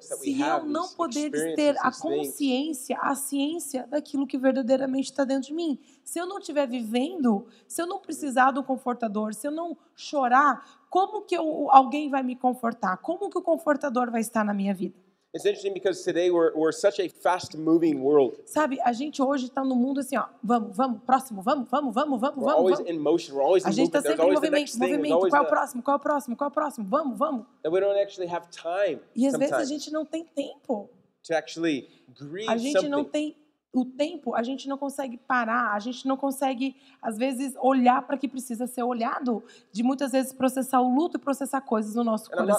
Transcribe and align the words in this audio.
se 0.00 0.30
eu 0.40 0.64
não 0.66 0.86
experiences, 1.26 1.54
ter 1.56 1.76
a 1.78 1.90
consciência, 2.18 2.98
a 3.00 3.14
ciência 3.14 3.86
daquilo 3.88 4.26
que 4.26 4.38
verdadeiramente 4.38 5.10
está 5.10 5.24
dentro 5.24 5.48
de 5.48 5.54
mim. 5.54 5.78
Se 6.04 6.18
eu 6.18 6.26
não 6.26 6.38
estiver 6.38 6.66
vivendo, 6.68 7.46
se 7.68 7.80
eu 7.82 7.86
não 7.86 7.98
precisar 8.00 8.50
do 8.50 8.62
confortador, 8.64 9.34
se 9.34 9.46
eu 9.46 9.50
não 9.52 9.76
chorar, 9.94 10.86
como 10.90 11.22
que 11.22 11.36
eu- 11.36 11.68
alguém 11.70 12.08
vai 12.08 12.22
me 12.22 12.34
confortar? 12.36 12.96
Como 12.98 13.28
que 13.30 13.38
o 13.38 13.42
confortador 13.42 14.10
vai 14.10 14.20
estar 14.20 14.44
na 14.44 14.54
minha 14.54 14.74
vida? 14.74 15.05
It's 15.34 15.44
interesting 15.44 15.74
because 15.74 16.02
today 16.02 16.30
we're, 16.30 16.52
we're 16.56 16.72
such 16.72 16.98
a 16.98 17.08
fast-moving 17.08 18.00
world. 18.00 18.36
Sabe, 18.46 18.80
a 18.80 18.92
gente 18.92 19.20
hoje 19.20 19.46
está 19.46 19.62
no 19.62 19.74
mundo 19.74 20.00
assim, 20.00 20.16
ó, 20.16 20.24
vamos, 20.42 20.74
vamos, 20.74 21.02
próximo, 21.04 21.42
vamos, 21.42 21.68
vamos, 21.68 21.94
vamos, 21.94 22.20
vamos, 22.20 22.42
vamos. 22.44 22.52
always 22.54 22.80
in 22.80 22.98
motion. 22.98 23.34
We're 23.34 23.44
always 23.44 23.66
A 23.66 23.68
in 23.68 23.72
gente 23.72 23.86
está 23.88 24.00
sempre 24.00 24.24
em 24.24 24.32
movimento, 24.32 24.78
movimento. 24.78 25.12
always 25.12 25.30
Qual 25.30 25.42
é 25.42 25.46
o 25.46 25.48
próximo? 25.48 25.82
Qual 25.82 25.94
é 25.94 25.98
o 25.98 26.00
próximo? 26.00 26.36
Qual 26.36 26.48
é 26.48 26.50
o 26.50 26.54
próximo? 26.54 26.86
Vamos, 26.88 27.18
vamos. 27.18 27.44
that 27.62 27.70
we 27.70 27.80
don't 27.80 28.00
actually 28.00 28.28
have 28.32 28.46
time 28.50 29.00
E 29.14 29.26
às 29.26 29.36
vezes 29.36 29.52
a 29.52 29.64
gente 29.64 29.92
não 29.92 30.06
tem 30.06 30.24
tempo. 30.24 30.88
to 31.22 31.34
actually 31.34 31.88
grieve 32.18 32.50
A 32.50 32.56
gente 32.56 32.88
não 32.88 33.04
tem 33.04 33.36
o 33.72 33.84
tempo 33.84 34.34
a 34.34 34.42
gente 34.42 34.68
não 34.68 34.78
consegue 34.78 35.16
parar, 35.18 35.72
a 35.72 35.78
gente 35.78 36.06
não 36.08 36.16
consegue, 36.16 36.76
às 37.00 37.18
vezes, 37.18 37.54
olhar 37.60 38.00
para 38.06 38.16
que 38.16 38.26
precisa 38.26 38.66
ser 38.66 38.82
olhado, 38.82 39.44
de 39.70 39.82
muitas 39.82 40.12
vezes 40.12 40.32
processar 40.32 40.80
o 40.80 40.94
luto 40.94 41.16
e 41.18 41.20
processar 41.20 41.60
coisas 41.60 41.94
no 41.94 42.02
nosso 42.02 42.32
And 42.32 42.36
coração. 42.36 42.54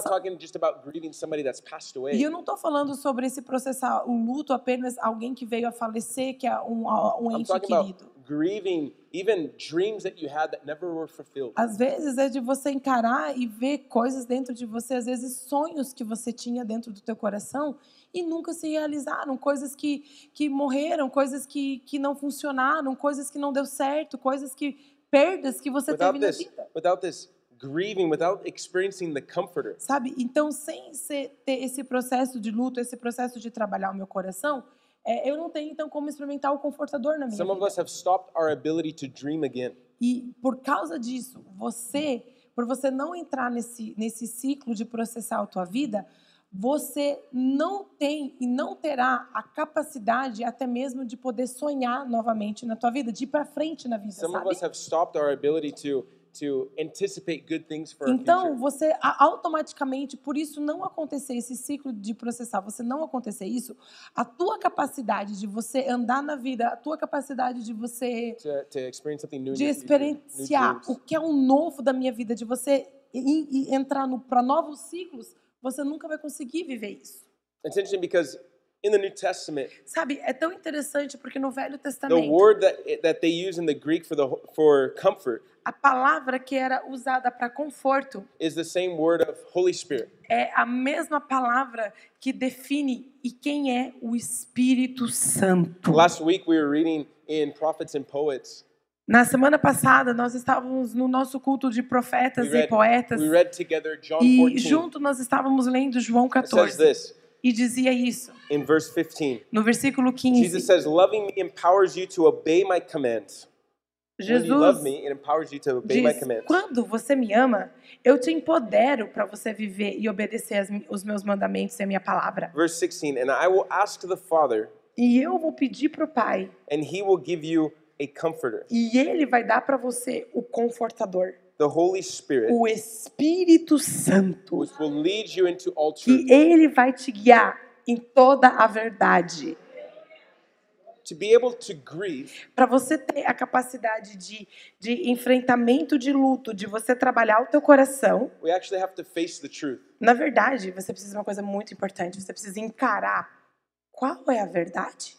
E 2.15 2.21
eu 2.21 2.29
não 2.29 2.41
estou 2.41 2.55
falando 2.57 2.93
sobre 2.95 3.25
esse 3.25 3.41
processar 3.41 4.07
o 4.07 4.25
luto 4.25 4.53
apenas 4.53 4.97
alguém 4.99 5.33
que 5.33 5.45
veio 5.45 5.67
a 5.67 5.71
falecer, 5.71 6.37
que 6.37 6.45
é 6.45 6.59
um, 6.61 6.85
um 7.19 7.31
ente 7.31 7.51
querido. 7.61 8.16
Grieving 8.27 8.93
even 9.13 9.51
dreams 9.57 10.03
that 10.03 10.21
you 10.21 10.29
had 10.29 10.51
that 10.51 10.65
never 10.65 10.93
were 10.93 11.07
fulfilled. 11.07 11.53
Às 11.55 11.77
vezes 11.77 12.17
é 12.17 12.29
de 12.29 12.39
você 12.39 12.69
encarar 12.71 13.37
e 13.37 13.47
ver 13.47 13.79
coisas 13.89 14.25
dentro 14.25 14.53
de 14.53 14.65
você, 14.65 14.95
às 14.95 15.05
vezes 15.05 15.37
sonhos 15.37 15.93
que 15.93 16.03
você 16.03 16.31
tinha 16.31 16.65
dentro 16.65 16.91
do 16.91 17.01
teu 17.01 17.15
coração 17.15 17.77
e 18.13 18.21
nunca 18.21 18.53
se 18.53 18.67
realizaram, 18.69 19.37
coisas 19.37 19.75
que, 19.75 20.29
que 20.33 20.49
morreram, 20.49 21.09
coisas 21.09 21.45
que, 21.45 21.79
que 21.79 21.97
não 21.97 22.15
funcionaram, 22.15 22.95
coisas 22.95 23.29
que 23.29 23.39
não 23.39 23.53
deu 23.53 23.65
certo, 23.65 24.17
coisas 24.17 24.53
que 24.53 24.77
perdas 25.09 25.61
que 25.61 25.71
você 25.71 25.91
Without 25.91 26.13
teve 26.13 26.25
na 26.25 26.31
this, 26.31 26.37
vida. 26.37 26.67
without 26.75 27.01
this 27.01 27.29
grieving, 27.59 28.09
without 28.09 28.47
experiencing 28.47 29.13
the 29.13 29.21
comforter, 29.21 29.75
Sabe? 29.79 30.13
Então, 30.17 30.51
sem 30.51 30.93
ser, 30.93 31.29
ter 31.45 31.63
esse 31.63 31.83
processo 31.83 32.39
de 32.39 32.51
luto, 32.51 32.79
esse 32.79 32.95
processo 32.95 33.39
de 33.39 33.49
trabalhar 33.49 33.91
o 33.91 33.95
meu 33.95 34.05
coração, 34.05 34.63
é, 35.07 35.29
eu 35.29 35.37
não 35.37 35.49
tenho 35.49 35.71
então 35.71 35.87
como 35.89 36.09
experimentar 36.09 36.53
o 36.53 36.59
confortador 36.59 37.17
na 37.17 37.25
minha 37.27 37.37
some 37.37 37.49
of 37.49 37.57
vida. 37.59 37.67
us 37.67 37.77
have 37.79 37.89
stopped 37.89 38.31
our 38.35 38.51
ability 38.51 38.91
to 38.93 39.07
dream 39.07 39.43
again. 39.43 39.73
E 40.01 40.33
por 40.41 40.57
causa 40.57 40.99
disso, 40.99 41.43
você, 41.55 42.23
por 42.55 42.65
você 42.65 42.91
não 42.91 43.15
entrar 43.15 43.49
nesse, 43.49 43.95
nesse 43.97 44.27
ciclo 44.27 44.75
de 44.75 44.85
processar 44.85 45.39
a 45.41 45.45
tua 45.47 45.65
vida, 45.65 46.05
você 46.51 47.21
não 47.33 47.83
tem 47.83 48.35
e 48.39 48.47
não 48.47 48.75
terá 48.75 49.29
a 49.33 49.43
capacidade 49.43 50.43
até 50.43 50.65
mesmo 50.65 51.05
de 51.05 51.17
poder 51.17 51.47
sonhar 51.47 52.07
novamente 52.07 52.65
na 52.65 52.75
tua 52.75 52.89
vida, 52.89 53.11
de 53.11 53.23
ir 53.25 53.27
para 53.27 53.43
frente 53.45 53.87
na 53.87 53.97
vida, 53.97 54.13
Some 54.13 54.35
of 54.35 54.43
sabe? 54.43 54.55
us 54.55 54.63
have 54.63 54.75
stopped 54.75 55.17
our 55.19 55.31
ability 55.31 55.71
to 55.83 56.05
to 56.39 56.69
anticipate 56.79 57.45
good 57.47 57.65
things 57.65 57.91
for 57.91 58.09
Então, 58.09 58.55
você 58.57 58.93
automaticamente, 59.01 60.15
por 60.17 60.37
isso 60.37 60.59
não 60.61 60.83
acontecer 60.83 61.35
esse 61.35 61.55
ciclo 61.55 61.91
de 61.93 62.13
processar, 62.13 62.61
você 62.61 62.83
não 62.83 63.03
acontecer 63.03 63.45
isso, 63.45 63.75
a 64.15 64.25
tua 64.25 64.59
capacidade 64.59 65.39
de 65.39 65.47
você 65.47 65.87
andar 65.87 66.21
na 66.21 66.35
vida, 66.35 66.67
a 66.67 66.75
tua 66.75 66.97
capacidade 66.97 67.63
de 67.63 67.73
você 67.73 68.35
To, 68.41 68.65
to 68.69 68.79
experience 68.79 69.21
something 69.21 69.39
new 69.39 69.53
de 69.53 69.63
new 69.63 69.71
experienciar 69.71 70.79
dreams. 70.81 70.89
o 70.89 70.95
que 70.95 71.15
é 71.15 71.19
o 71.19 71.31
novo 71.33 71.81
da 71.81 71.93
minha 71.93 72.11
vida, 72.11 72.35
de 72.35 72.45
você 72.45 72.87
entrar 73.69 74.07
para 74.29 74.41
novos 74.43 74.79
ciclos, 74.81 75.35
você 75.61 75.83
nunca 75.83 76.07
vai 76.07 76.17
conseguir 76.17 76.63
viver 76.63 76.99
isso. 77.01 77.25
It's 77.65 77.75
interesting 77.75 77.99
because 77.99 78.37
in 78.83 78.91
the 78.91 78.97
New 78.97 79.11
Testament, 79.13 79.71
Sabe, 79.85 80.19
é 80.21 80.31
tão 80.33 80.53
interessante 80.53 81.17
porque 81.17 81.39
no 81.39 81.49
Velho 81.49 81.77
the 81.77 81.83
Testamento, 81.89 82.29
word 82.31 82.61
that 82.61 83.01
that 83.01 83.19
they 83.21 83.31
use 83.31 83.59
in 83.59 83.65
the 83.65 83.73
Greek 83.73 84.05
for 84.05 84.15
the 84.15 84.27
for 84.53 84.93
comfort 85.01 85.41
a 85.67 85.71
palavra 85.73 86.39
que 86.39 86.55
era 86.55 86.81
usada 86.89 87.29
para 87.29 87.49
conforto 87.49 88.23
is 88.39 88.55
the 88.55 88.63
same 88.63 88.93
word 88.95 89.21
of 89.21 89.37
Holy 89.53 89.73
Spirit. 89.73 90.07
é 90.29 90.49
a 90.55 90.65
mesma 90.65 91.19
palavra 91.19 91.93
que 92.21 92.31
define 92.31 93.11
e 93.21 93.29
quem 93.31 93.77
é 93.77 93.93
o 94.01 94.15
Espírito 94.15 95.09
Santo. 95.09 95.91
Last 95.91 96.23
week 96.23 96.45
we 96.47 96.57
were 96.57 96.69
reading 96.69 97.05
in 97.27 97.51
Prophets 97.51 97.95
and 97.95 98.03
Poets. 98.03 98.65
Na 99.05 99.25
semana 99.25 99.57
passada, 99.59 100.13
nós 100.13 100.35
estávamos 100.35 100.93
no 100.93 101.07
nosso 101.07 101.37
culto 101.39 101.69
de 101.69 101.81
profetas 101.83 102.45
We 102.47 102.51
read, 102.53 102.65
e 102.65 102.69
poetas. 102.69 103.21
together 103.57 103.99
John 104.01 104.19
E 104.21 104.37
14. 104.37 104.57
junto 104.59 104.99
nós 104.99 105.19
estávamos 105.19 105.67
lendo 105.67 105.99
João 105.99 106.25
It 106.33 106.47
says 106.49 106.75
14. 106.75 106.77
this 106.77 107.15
E 107.43 107.51
dizia 107.51 107.91
isso. 107.91 108.31
in 108.49 108.63
verse 108.63 108.89
15. 108.93 109.45
No 109.51 109.63
versículo 109.63 110.11
Jesus 110.15 110.51
15. 110.53 110.61
says, 110.61 110.85
"Loving 110.85 111.25
me 111.27 111.33
empowers 111.37 111.95
you 111.97 112.07
to 112.07 112.25
obey 112.25 112.63
my 112.63 112.79
commands." 112.79 113.47
Jesus 114.19 114.81
diz. 115.85 116.19
Quando 116.45 116.85
você 116.85 117.15
me 117.15 117.33
ama, 117.33 117.71
eu 118.03 118.19
te 118.19 118.31
empodero 118.31 119.07
para 119.09 119.25
você 119.25 119.53
viver 119.53 119.95
e 119.97 120.09
obedecer 120.09 120.55
as 120.55 120.69
os 120.89 121.03
meus 121.03 121.23
mandamentos 121.23 121.79
e 121.79 121.83
a 121.83 121.87
minha 121.87 121.99
palavra. 121.99 122.51
Verse 122.55 122.79
16, 122.79 123.17
"And 123.17 123.31
I 123.31 123.47
will 123.47 123.65
ask 123.69 124.01
the 124.01 124.17
Father, 124.17 124.69
E 124.97 125.21
eu 125.21 125.37
vou 125.37 125.53
pedir 125.53 125.89
para 125.89 126.05
o 126.05 126.07
Pai, 126.07 126.49
and 126.71 126.81
he 126.81 127.03
will 127.03 127.21
give 127.23 127.45
you 127.47 127.71
a 128.01 128.07
comforter, 128.19 128.65
e 128.71 128.97
Ele 128.97 129.27
vai 129.27 129.43
dar 129.43 129.61
para 129.61 129.77
você 129.77 130.27
o 130.33 130.41
confortador, 130.41 131.35
the 131.59 131.65
Holy 131.65 132.01
Spirit, 132.01 132.51
o 132.51 132.67
Espírito 132.67 133.77
Santo, 133.77 134.57
which 134.57 134.73
will 134.79 134.99
lead 134.99 135.39
you 135.39 135.47
into 135.47 135.71
all 135.75 135.93
truth." 135.93 136.25
que 136.25 136.33
Ele 136.33 136.67
vai 136.67 136.91
te 136.91 137.11
guiar 137.11 137.61
em 137.87 137.95
toda 137.95 138.47
a 138.47 138.65
verdade. 138.65 139.55
To 139.55 139.61
be 139.75 139.85
able 140.39 140.95
to 140.95 140.96
grieve, 140.96 140.96
Para 142.55 142.65
você 142.65 142.97
ter 142.97 143.25
a 143.25 143.33
capacidade 143.33 144.17
de, 144.17 144.47
de 144.79 145.09
enfrentamento 145.09 145.97
de 145.97 146.11
luto, 146.11 146.53
de 146.53 146.65
você 146.65 146.95
trabalhar 146.95 147.41
o 147.41 147.45
teu 147.45 147.61
coração, 147.61 148.31
we 148.41 148.51
actually 148.51 148.81
have 148.81 148.93
to 148.93 149.03
face 149.03 149.41
the 149.41 149.47
truth. 149.47 149.79
na 149.99 150.13
verdade, 150.13 150.71
você 150.71 150.91
precisa 150.91 151.11
de 151.13 151.17
uma 151.17 151.23
coisa 151.23 151.41
muito 151.41 151.73
importante. 151.73 152.21
Você 152.21 152.33
precisa 152.33 152.59
encarar 152.59 153.29
qual 153.91 154.23
é 154.29 154.39
a 154.39 154.45
verdade. 154.45 155.17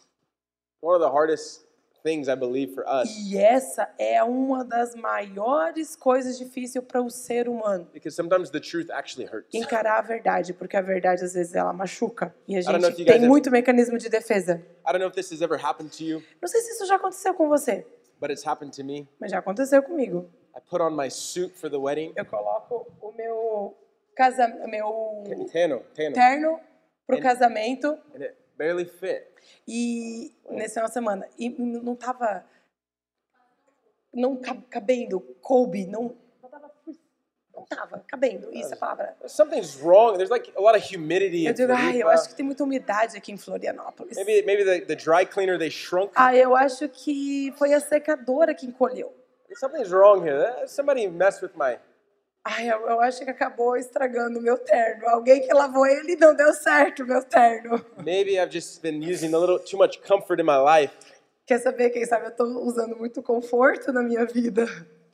One 0.81 0.95
of 0.95 1.05
the 1.05 1.11
hardest 1.11 1.68
things 2.03 2.27
I 2.27 2.35
believe 2.35 2.73
for 2.73 2.83
us, 2.87 3.09
E 3.29 3.37
essa 3.37 3.89
é 3.97 4.23
uma 4.23 4.63
das 4.63 4.95
maiores 4.95 5.95
coisas 5.95 6.37
difíceis 6.37 6.83
para 6.85 7.01
o 7.01 7.09
ser 7.09 7.47
humano. 7.47 7.87
because 7.93 8.15
sometimes 8.15 8.49
the 8.49 8.59
truth 8.59 8.89
actually 8.91 9.25
hurts. 9.29 9.53
Encarar 9.53 9.97
a 9.99 10.01
verdade, 10.01 10.53
porque 10.53 10.75
a 10.77 10.81
verdade 10.81 11.23
às 11.23 11.33
vezes 11.33 11.53
ela 11.55 11.73
machuca. 11.73 12.33
E 12.47 12.55
a 12.57 12.61
gente 12.61 13.05
tem 13.05 13.15
have- 13.15 13.27
muito 13.27 13.51
mecanismo 13.51 13.97
de 13.97 14.09
defesa. 14.09 14.61
I 14.87 14.91
don't 14.91 14.99
know 14.99 15.07
if 15.09 15.15
this 15.15 15.31
has 15.31 15.41
ever 15.41 15.57
happened 15.63 15.95
to 15.97 16.03
you, 16.03 16.23
Não 16.41 16.47
sei 16.47 16.61
se 16.61 16.71
isso 16.73 16.85
já 16.85 16.95
aconteceu 16.95 17.33
com 17.33 17.47
você, 17.49 17.85
but 18.19 18.29
it's 18.31 18.45
happened 18.47 18.75
to 18.75 18.83
me. 18.83 19.07
mas 19.19 19.31
já 19.31 19.39
aconteceu 19.39 19.81
comigo. 19.83 20.29
I 20.55 20.59
put 20.69 20.81
on 20.81 20.91
my 20.91 21.09
suit 21.11 21.53
for 21.55 21.69
the 21.69 21.77
wedding. 21.77 22.11
Eu 22.15 22.25
coloco 22.25 22.87
o 23.01 23.11
meu 23.11 23.75
casa, 24.15 24.47
meu 24.67 25.23
Tano, 25.51 25.81
Tano. 25.95 26.13
terno 26.13 26.59
pro 27.05 27.17
And- 27.17 27.21
casamento 27.21 27.87
And 28.15 28.21
it 28.23 28.35
barely 28.59 28.85
fit. 28.85 29.25
e 29.65 30.31
nessa 30.51 30.81
uma 30.81 30.89
semana 30.89 31.25
e 31.39 31.49
não 31.49 31.95
tava 31.95 32.43
não 34.13 34.35
ca- 34.35 34.57
cabendo, 34.69 35.19
coube, 35.41 35.85
não 35.85 36.15
não 36.41 36.49
tava, 36.49 36.71
não 37.55 37.63
tava 37.63 38.03
cabendo, 38.07 38.53
isso 38.53 38.73
é 38.73 38.73
a 38.73 38.77
palavra. 38.77 39.15
Something's 39.27 39.75
wrong. 39.81 40.17
There's 40.17 40.29
like 40.29 40.51
a 40.57 40.61
lot 40.61 40.75
of 40.77 40.83
humidity 40.95 41.45
Eu 41.45 41.51
in 41.51 41.55
digo, 41.55 41.71
ai, 41.71 42.01
eu 42.01 42.09
acho 42.09 42.29
que 42.29 42.35
tem 42.35 42.45
muita 42.45 42.63
umidade 42.63 43.15
aqui 43.17 43.31
em 43.31 43.37
Florianópolis. 43.37 44.17
Maybe 44.17 44.41
maybe 44.45 44.63
the, 44.65 44.81
the 44.85 44.95
dry 44.95 45.25
cleaner 45.25 45.57
they 45.57 45.69
shrunk. 45.69 46.11
Ah, 46.15 46.35
eu 46.35 46.55
acho 46.55 46.89
que 46.89 47.53
foi 47.57 47.73
a 47.73 47.79
secadora 47.79 48.53
que 48.53 48.65
encolheu. 48.65 49.13
Something's 49.55 49.91
wrong 49.91 50.23
here. 50.27 50.67
Somebody 50.67 51.07
messed 51.07 51.41
with 51.41 51.53
my. 51.55 51.77
Ai, 52.51 52.67
eu, 52.71 52.79
eu 52.87 52.99
acho 53.01 53.23
que 53.23 53.29
acabou 53.29 53.77
estragando 53.77 54.39
o 54.39 54.41
meu 54.41 54.57
terno. 54.57 55.07
Alguém 55.07 55.41
que 55.45 55.53
lavou 55.53 55.85
ele 55.85 56.13
e 56.13 56.15
não 56.15 56.35
deu 56.35 56.51
certo 56.53 57.03
o 57.03 57.05
meu 57.05 57.23
terno. 57.23 57.85
Maybe 58.03 58.39
I've 58.39 58.51
just 58.51 58.81
been 58.81 59.03
using 59.03 59.33
a 59.35 59.37
little 59.37 59.59
too 59.59 59.77
much 59.77 59.99
comfort 60.01 60.39
in 60.39 60.43
my 60.45 60.57
life 60.57 60.93
Quer 61.45 61.59
saber, 61.59 61.89
quem 61.89 62.05
sabe 62.05 62.27
eu 62.27 62.31
tô 62.35 62.43
usando 62.63 62.95
muito 62.95 63.23
conforto 63.23 63.91
na 63.91 64.01
minha 64.03 64.25
vida. 64.25 64.65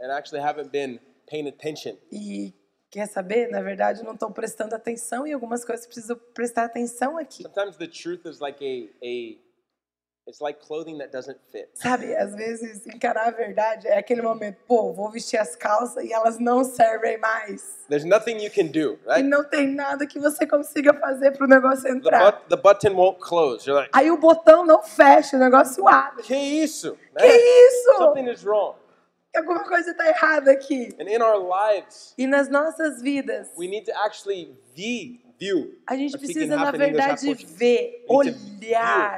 and 0.02 0.12
actually 0.12 0.42
haven't 0.44 0.70
been 0.70 1.00
paying 1.30 1.48
attention. 1.48 1.96
E 2.12 2.54
quer 2.92 3.08
saber, 3.08 3.48
na 3.50 3.62
verdade, 3.62 4.04
não 4.04 4.14
estou 4.14 4.30
prestando 4.32 4.76
atenção 4.76 5.26
em 5.26 5.32
algumas 5.34 5.64
coisas, 5.64 5.86
preciso 5.86 6.16
prestar 6.34 6.66
atenção 6.66 7.18
aqui. 7.18 7.44
Sometimes 7.44 7.78
the 7.78 7.88
truth 7.88 8.26
is 8.26 8.40
like 8.40 8.62
a 8.64 9.06
a. 9.06 9.45
It's 10.28 10.42
like 10.42 10.60
clothing 10.60 10.98
that 10.98 11.12
doesn't 11.12 11.38
fit. 11.52 11.70
Sabe, 11.76 12.16
às 12.16 12.34
vezes 12.34 12.86
encarar 12.88 13.28
a 13.28 13.32
verdade 13.32 13.88
é 13.88 14.00
aquele 14.00 14.24
momento, 14.24 14.58
pô, 14.68 14.92
vou 14.92 15.12
vestir 15.12 15.38
as 15.38 15.56
calças 15.56 16.04
e 16.04 16.12
elas 16.12 16.40
não 16.40 16.64
servem 16.64 17.20
mais. 17.20 17.86
There's 17.90 18.04
nothing 18.04 18.44
you 18.44 18.50
can 18.52 18.66
do, 18.72 18.98
E 19.06 19.08
right? 19.08 19.24
não 19.24 19.44
tem 19.44 19.68
nada 19.68 20.08
que 20.08 20.18
você 20.20 20.48
consiga 20.48 20.96
fazer 20.96 21.30
para 21.38 21.46
o 21.46 21.48
negócio 21.48 21.84
The, 21.84 21.90
entrar. 21.92 22.32
but, 22.32 22.50
the 22.50 22.56
button 22.58 22.96
won't 22.96 23.20
close. 23.20 23.68
You're 23.70 23.80
like, 23.82 23.92
Aí 23.94 24.10
o 24.10 24.18
botão 24.18 24.66
não 24.66 24.82
fecha, 24.82 25.38
o 25.38 25.40
negócio 25.40 25.88
abre. 25.88 26.24
que 26.24 26.36
isso? 26.36 26.98
Que 27.16 27.28
isso? 27.28 27.98
Something 28.00 28.28
is 28.32 28.44
wrong. 28.44 28.76
Alguma 29.36 29.64
coisa 29.66 29.92
está 29.92 30.08
errada 30.08 30.50
aqui. 30.52 30.90
And 31.00 31.04
in 31.08 31.22
our 31.22 31.38
lives, 31.38 32.16
E 32.18 32.26
nas 32.26 32.50
nossas 32.50 33.00
vidas, 33.00 33.50
we 33.56 33.68
need 33.68 33.86
to 33.86 33.92
actually 34.04 34.58
view, 34.74 35.20
view. 35.40 35.76
a 35.86 35.96
gente 35.96 36.18
precisa, 36.18 36.56
na 36.56 36.72
verdade, 36.72 37.32
ver, 37.46 38.04
olhar, 38.10 38.34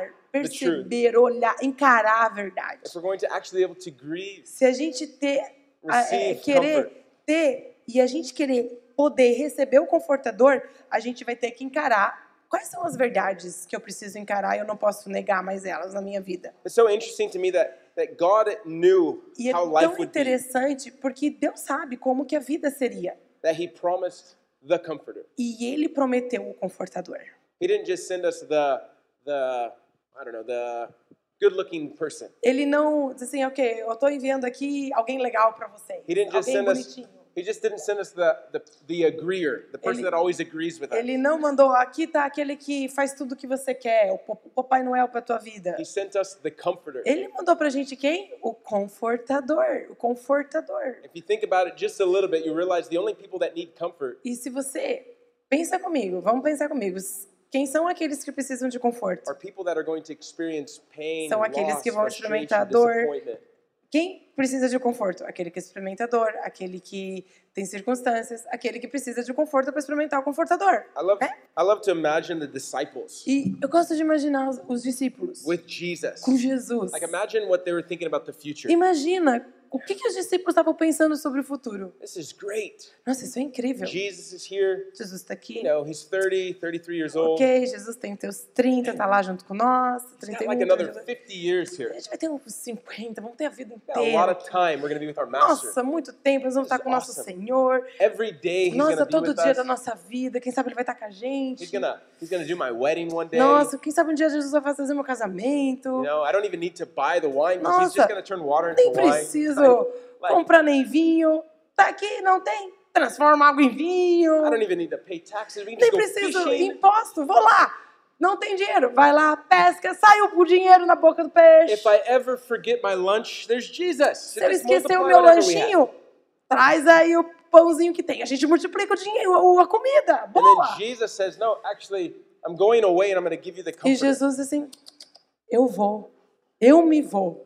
the. 0.01 0.16
Perceber, 0.31 1.17
olhar, 1.17 1.55
encarar 1.61 2.25
a 2.25 2.29
verdade. 2.29 2.81
If 2.85 2.93
we're 2.95 3.01
going 3.01 3.17
to 3.19 3.27
actually 3.33 3.65
be 3.65 3.71
able 3.71 3.81
to 3.83 3.91
grieve, 3.91 4.45
Se 4.45 4.65
a 4.65 4.71
gente 4.71 5.07
ter, 5.07 5.41
a- 5.87 6.01
é, 6.15 6.35
querer 6.35 6.83
comfort. 6.83 7.03
ter 7.25 7.81
e 7.87 8.01
a 8.01 8.07
gente 8.07 8.33
querer 8.33 8.91
poder 8.95 9.33
receber 9.33 9.79
o 9.79 9.85
confortador, 9.85 10.61
a 10.89 10.99
gente 10.99 11.23
vai 11.23 11.35
ter 11.35 11.51
que 11.51 11.63
encarar 11.63 12.27
quais 12.49 12.67
são 12.67 12.83
as 12.85 12.95
verdades 12.95 13.65
que 13.65 13.75
eu 13.75 13.79
preciso 13.79 14.17
encarar 14.17 14.55
e 14.55 14.59
eu 14.59 14.65
não 14.65 14.77
posso 14.77 15.09
negar 15.09 15.43
mais 15.43 15.65
elas 15.65 15.93
na 15.93 16.01
minha 16.01 16.21
vida. 16.21 16.53
it's 16.65 16.73
so 16.73 16.89
interesting 16.89 17.29
to 17.29 17.37
me 17.39 17.51
that, 17.51 17.77
that 17.95 18.15
God 18.15 18.57
knew 18.65 19.21
E 19.37 19.49
é 19.49 19.53
how 19.53 19.65
life 19.65 19.81
tão 19.81 19.89
would 19.91 19.97
be, 19.97 20.03
interessante 20.05 20.91
porque 20.91 21.29
Deus 21.29 21.59
sabe 21.59 21.97
como 21.97 22.25
que 22.25 22.35
a 22.35 22.39
vida 22.39 22.71
seria. 22.71 23.17
that 23.43 23.61
He 23.61 23.67
promised 23.67 24.35
the 24.67 24.79
Comforter. 24.79 25.25
E 25.37 25.71
ele 25.71 25.87
prometeu 25.89 26.49
o 26.49 26.53
confortador. 26.53 27.19
He 27.61 27.67
didn't 27.67 27.85
just 27.85 28.07
send 28.07 28.25
us 28.25 28.39
the, 28.41 28.81
the 29.25 29.71
I 30.19 30.23
don't 30.23 30.33
know, 30.33 30.43
the 30.43 30.89
good-looking 31.41 31.95
person. 31.95 32.27
Ele 32.43 32.65
não 32.65 33.13
diz 33.13 33.23
assim, 33.23 33.43
ok, 33.45 33.81
eu 33.81 33.91
estou 33.91 34.09
enviando 34.09 34.45
aqui 34.45 34.91
alguém 34.93 35.21
legal 35.21 35.53
para 35.53 35.67
vocês. 35.67 36.03
He 36.07 36.13
didn't 36.15 36.31
just 36.31 36.47
Alguém 36.49 36.53
send 36.53 36.69
us. 36.69 36.77
bonitinho. 36.85 37.17
He 37.37 37.43
just 37.43 37.61
didn't 37.61 37.81
send 37.81 37.99
us 38.01 38.11
the 38.13 38.33
the, 38.51 38.59
the 38.87 39.05
agreeer, 39.05 39.69
the 39.71 39.77
person 39.77 39.99
Ele- 39.99 40.09
that 40.09 40.15
always 40.15 40.39
agrees 40.39 40.79
with 40.79 40.87
us. 40.91 40.97
Ele 40.97 41.19
não 41.19 41.37
mandou, 41.39 41.69
aqui 41.71 42.07
tá 42.07 42.25
aquele 42.25 42.55
que 42.55 42.89
faz 42.89 43.13
tudo 43.13 43.33
o 43.33 43.35
que 43.37 43.45
você 43.45 43.75
quer, 43.75 44.11
o 44.11 44.17
Papai 44.55 44.81
Noel 44.81 45.07
para 45.07 45.21
tua 45.21 45.37
vida. 45.37 45.75
He 45.79 45.85
sent 45.85 46.15
us 46.15 46.33
the 46.33 46.49
comforter. 46.49 47.03
Ele 47.05 47.27
mandou 47.27 47.55
pra 47.55 47.69
gente 47.69 47.95
quem? 47.95 48.35
O 48.41 48.55
confortador, 48.55 49.85
o 49.91 49.95
confortador. 49.95 50.97
If 51.03 51.11
you 51.13 51.21
think 51.21 51.43
about 51.45 51.67
it 51.69 51.79
just 51.79 52.01
a 52.01 52.05
little 52.05 52.27
bit, 52.27 52.43
you 52.43 52.55
realize 52.55 52.89
the 52.89 52.97
only 52.97 53.13
people 53.13 53.37
that 53.37 53.53
need 53.53 53.73
comfort 53.77 54.17
E 54.25 54.35
se 54.35 54.49
você 54.49 55.05
pensa 55.47 55.77
comigo, 55.79 56.19
vamos 56.21 56.41
pensar 56.43 56.67
comigo, 56.67 56.97
quem 57.51 57.65
são 57.65 57.87
aqueles 57.87 58.23
que 58.23 58.31
precisam 58.31 58.69
de 58.69 58.79
conforto? 58.79 59.29
are 59.29 59.37
people 59.37 59.63
that 59.63 59.77
are 59.77 59.85
going 59.85 60.01
to 60.01 60.13
experience 60.13 60.81
pain, 60.95 61.29
São 61.29 61.43
aqueles 61.43 61.81
que 61.81 61.91
vão 61.91 62.07
experimentar 62.07 62.65
dor. 62.65 62.93
Quem 63.89 64.27
precisa 64.35 64.67
de 64.67 64.77
conforto? 64.77 65.23
Aquele 65.23 65.49
que 65.49 65.59
experimenta 65.59 66.05
dor, 66.05 66.27
aquele 66.41 66.77
que 66.77 67.25
tem 67.53 67.65
circunstâncias, 67.65 68.45
aquele 68.47 68.79
que 68.79 68.87
precisa 68.87 69.23
de 69.23 69.33
conforto 69.33 69.71
para 69.71 69.79
experimentar 69.79 70.19
o 70.19 70.23
confortador. 70.23 70.83
I 70.95 71.01
love 71.01 71.23
É? 71.23 71.27
I 71.57 71.63
love 71.63 71.81
to 71.83 71.91
imagine 71.91 72.39
the 72.39 72.47
disciples 72.47 73.23
E 73.25 73.57
eu 73.61 73.69
gosto 73.69 73.95
de 73.95 74.01
imaginar 74.01 74.49
os, 74.49 74.59
os 74.67 74.83
discípulos 74.83 75.45
with 75.45 75.63
Jesus. 75.65 76.19
com 76.19 76.35
Jesus. 76.35 76.91
Like 76.91 77.05
imagine 77.05 77.45
what 77.45 77.63
they 77.63 77.73
were 77.73 77.81
thinking 77.85 78.07
about 78.07 78.25
the 78.25 78.33
future. 78.33 78.69
Imagina 78.71 79.47
o 79.71 79.79
que, 79.79 79.95
que 79.95 80.07
os 80.07 80.15
discípulos 80.15 80.49
estavam 80.53 80.73
pensando 80.73 81.15
sobre 81.15 81.39
o 81.41 81.43
futuro. 81.43 81.93
This 81.99 82.15
is 82.17 82.31
great. 82.31 82.89
Nossa, 83.05 83.25
isso 83.25 83.37
é 83.39 83.41
incrível. 83.41 83.85
Jesus 83.87 84.31
is 84.33 84.51
here. 84.51 84.89
Jesus 84.93 85.21
está 85.21 85.33
aqui. 85.33 85.59
You 85.59 85.63
know, 85.63 85.87
he's 85.87 86.03
30, 86.05 86.59
33 86.59 86.97
years 86.97 87.15
old. 87.15 87.33
Ok, 87.41 87.65
Jesus 87.65 87.95
tem 87.95 88.15
teus 88.15 88.41
30, 88.53 88.93
tá 88.95 89.05
lá 89.05 89.21
junto 89.21 89.45
com 89.45 89.53
nós. 89.53 90.03
He's 90.21 90.29
got 90.29 90.37
31, 90.39 90.47
like 90.47 90.63
another 90.63 90.91
32. 90.93 91.05
50 91.17 91.33
years 91.33 91.79
A 91.79 91.83
here. 91.83 91.93
gente 91.93 92.09
vai 92.09 92.17
ter 92.17 92.29
uns 92.29 92.41
50, 92.53 93.21
vamos 93.21 93.37
ter 93.37 93.45
a 93.45 93.49
vida 93.49 93.75
Got 93.87 93.97
a 93.97 93.99
lot 93.99 94.07
inteira. 94.07 94.31
of 94.31 94.43
time. 94.45 94.81
We're 94.81 94.89
going 94.89 94.93
to 94.95 94.99
be 94.99 95.07
with 95.07 95.17
our 95.19 95.27
master. 95.29 95.67
Nossa, 95.67 95.83
muito 95.83 96.13
tempo, 96.13 96.45
nós 96.45 96.53
vamos 96.53 96.67
estar 96.67 96.79
com 96.79 96.89
o 96.89 96.91
nosso 96.91 97.11
awesome. 97.11 97.25
Senhor. 97.37 97.85
Every 97.99 98.31
day 98.31 98.67
he's 98.69 98.73
going 98.75 98.95
Nossa, 98.95 98.97
to 98.97 99.05
be 99.05 99.11
todo 99.11 99.33
dia 99.33 99.51
us. 99.51 99.57
da 99.57 99.63
nossa 99.63 99.95
vida. 99.95 100.39
Quem 100.39 100.51
sabe 100.51 100.69
ele 100.69 100.75
vai 100.75 100.83
estar 100.83 100.95
com 100.95 101.05
a 101.05 101.09
gente. 101.09 101.63
He's 101.63 101.71
gonna 101.71 102.01
he's 102.21 102.29
gonna 102.29 102.45
do 102.45 102.55
my 102.55 102.71
wedding 102.71 103.11
one 103.13 103.29
day. 103.29 103.39
Nossa, 103.39 103.77
quem 103.77 103.91
sabe 103.91 104.11
um 104.11 104.13
dia 104.13 104.29
Jesus 104.29 104.51
vai 104.51 104.61
fazer 104.61 104.93
meu 104.93 105.03
casamento. 105.03 105.89
You 105.89 106.03
know, 106.03 106.23
I 106.25 106.31
don't 106.31 106.45
even 106.45 106.59
need 106.59 106.75
to 106.77 106.85
buy 106.85 107.19
the 107.19 107.27
wine 107.27 107.59
because 107.59 107.85
he's 107.85 107.93
just 107.93 108.07
gonna 108.09 108.21
turn 108.21 108.41
water 108.43 108.71
into 108.71 108.83
Nem 108.83 108.93
wine. 109.05 109.25
Preciso 109.57 109.87
Like, 110.21 110.35
comprar 110.35 110.63
nem 110.63 110.83
vinho. 110.83 111.43
Tá 111.75 111.89
aqui, 111.89 112.21
não 112.21 112.41
tem? 112.41 112.73
Transforma 112.93 113.47
água 113.47 113.61
em 113.61 113.69
vinho. 113.69 114.47
I 114.47 114.49
don't 114.49 114.63
even 114.63 114.77
need 114.77 114.89
to 114.95 114.97
pay 115.03 115.19
taxes. 115.19 115.63
We 115.65 115.75
Nem 115.75 115.91
preciso 115.91 116.43
fishing. 116.43 116.65
imposto. 116.65 117.25
Vou 117.25 117.39
lá. 117.39 117.71
Não 118.19 118.35
tem 118.37 118.55
dinheiro. 118.55 118.91
Vai 118.95 119.13
lá, 119.13 119.37
pesca, 119.37 119.93
saiu 119.93 120.31
o 120.35 120.43
dinheiro 120.43 120.87
na 120.87 120.95
boca 120.95 121.23
do 121.23 121.29
peixe. 121.29 121.75
If 121.75 121.85
I 121.85 122.01
ever 122.07 122.35
forget 122.37 122.81
my 122.83 122.95
lunch, 122.95 123.47
there's 123.47 123.65
Jesus. 123.65 124.17
Se 124.17 124.43
eu 124.43 124.49
esquecer 124.49 124.97
o 124.97 125.05
meu 125.05 125.21
lanchinho, 125.21 125.87
traz 126.49 126.87
aí 126.87 127.15
o 127.15 127.23
pãozinho 127.51 127.93
que 127.93 128.01
tem. 128.01 128.23
A 128.23 128.25
gente 128.25 128.47
multiplica 128.47 128.93
o 128.95 128.97
dinheiro, 128.97 129.59
a 129.59 129.67
comida. 129.67 130.23
And 130.25 130.31
Boa. 130.31 130.67
then 130.67 130.87
Jesus 130.87 131.11
says, 131.11 131.37
"No, 131.37 131.57
actually, 131.63 132.15
I'm 132.47 132.55
going 132.55 132.81
away 132.83 133.11
and 133.11 133.19
I'm 133.19 133.23
going 133.23 133.37
to 133.37 133.43
give 133.43 133.55
you 133.55 133.63
the 133.63 133.69
E 133.69 133.73
comfort." 133.73 133.99
Jesus 133.99 134.37
diz 134.37 134.47
assim: 134.47 134.67
Eu 135.51 135.67
vou, 135.67 136.11
eu 136.59 136.81
me 136.81 137.03
vou, 137.03 137.45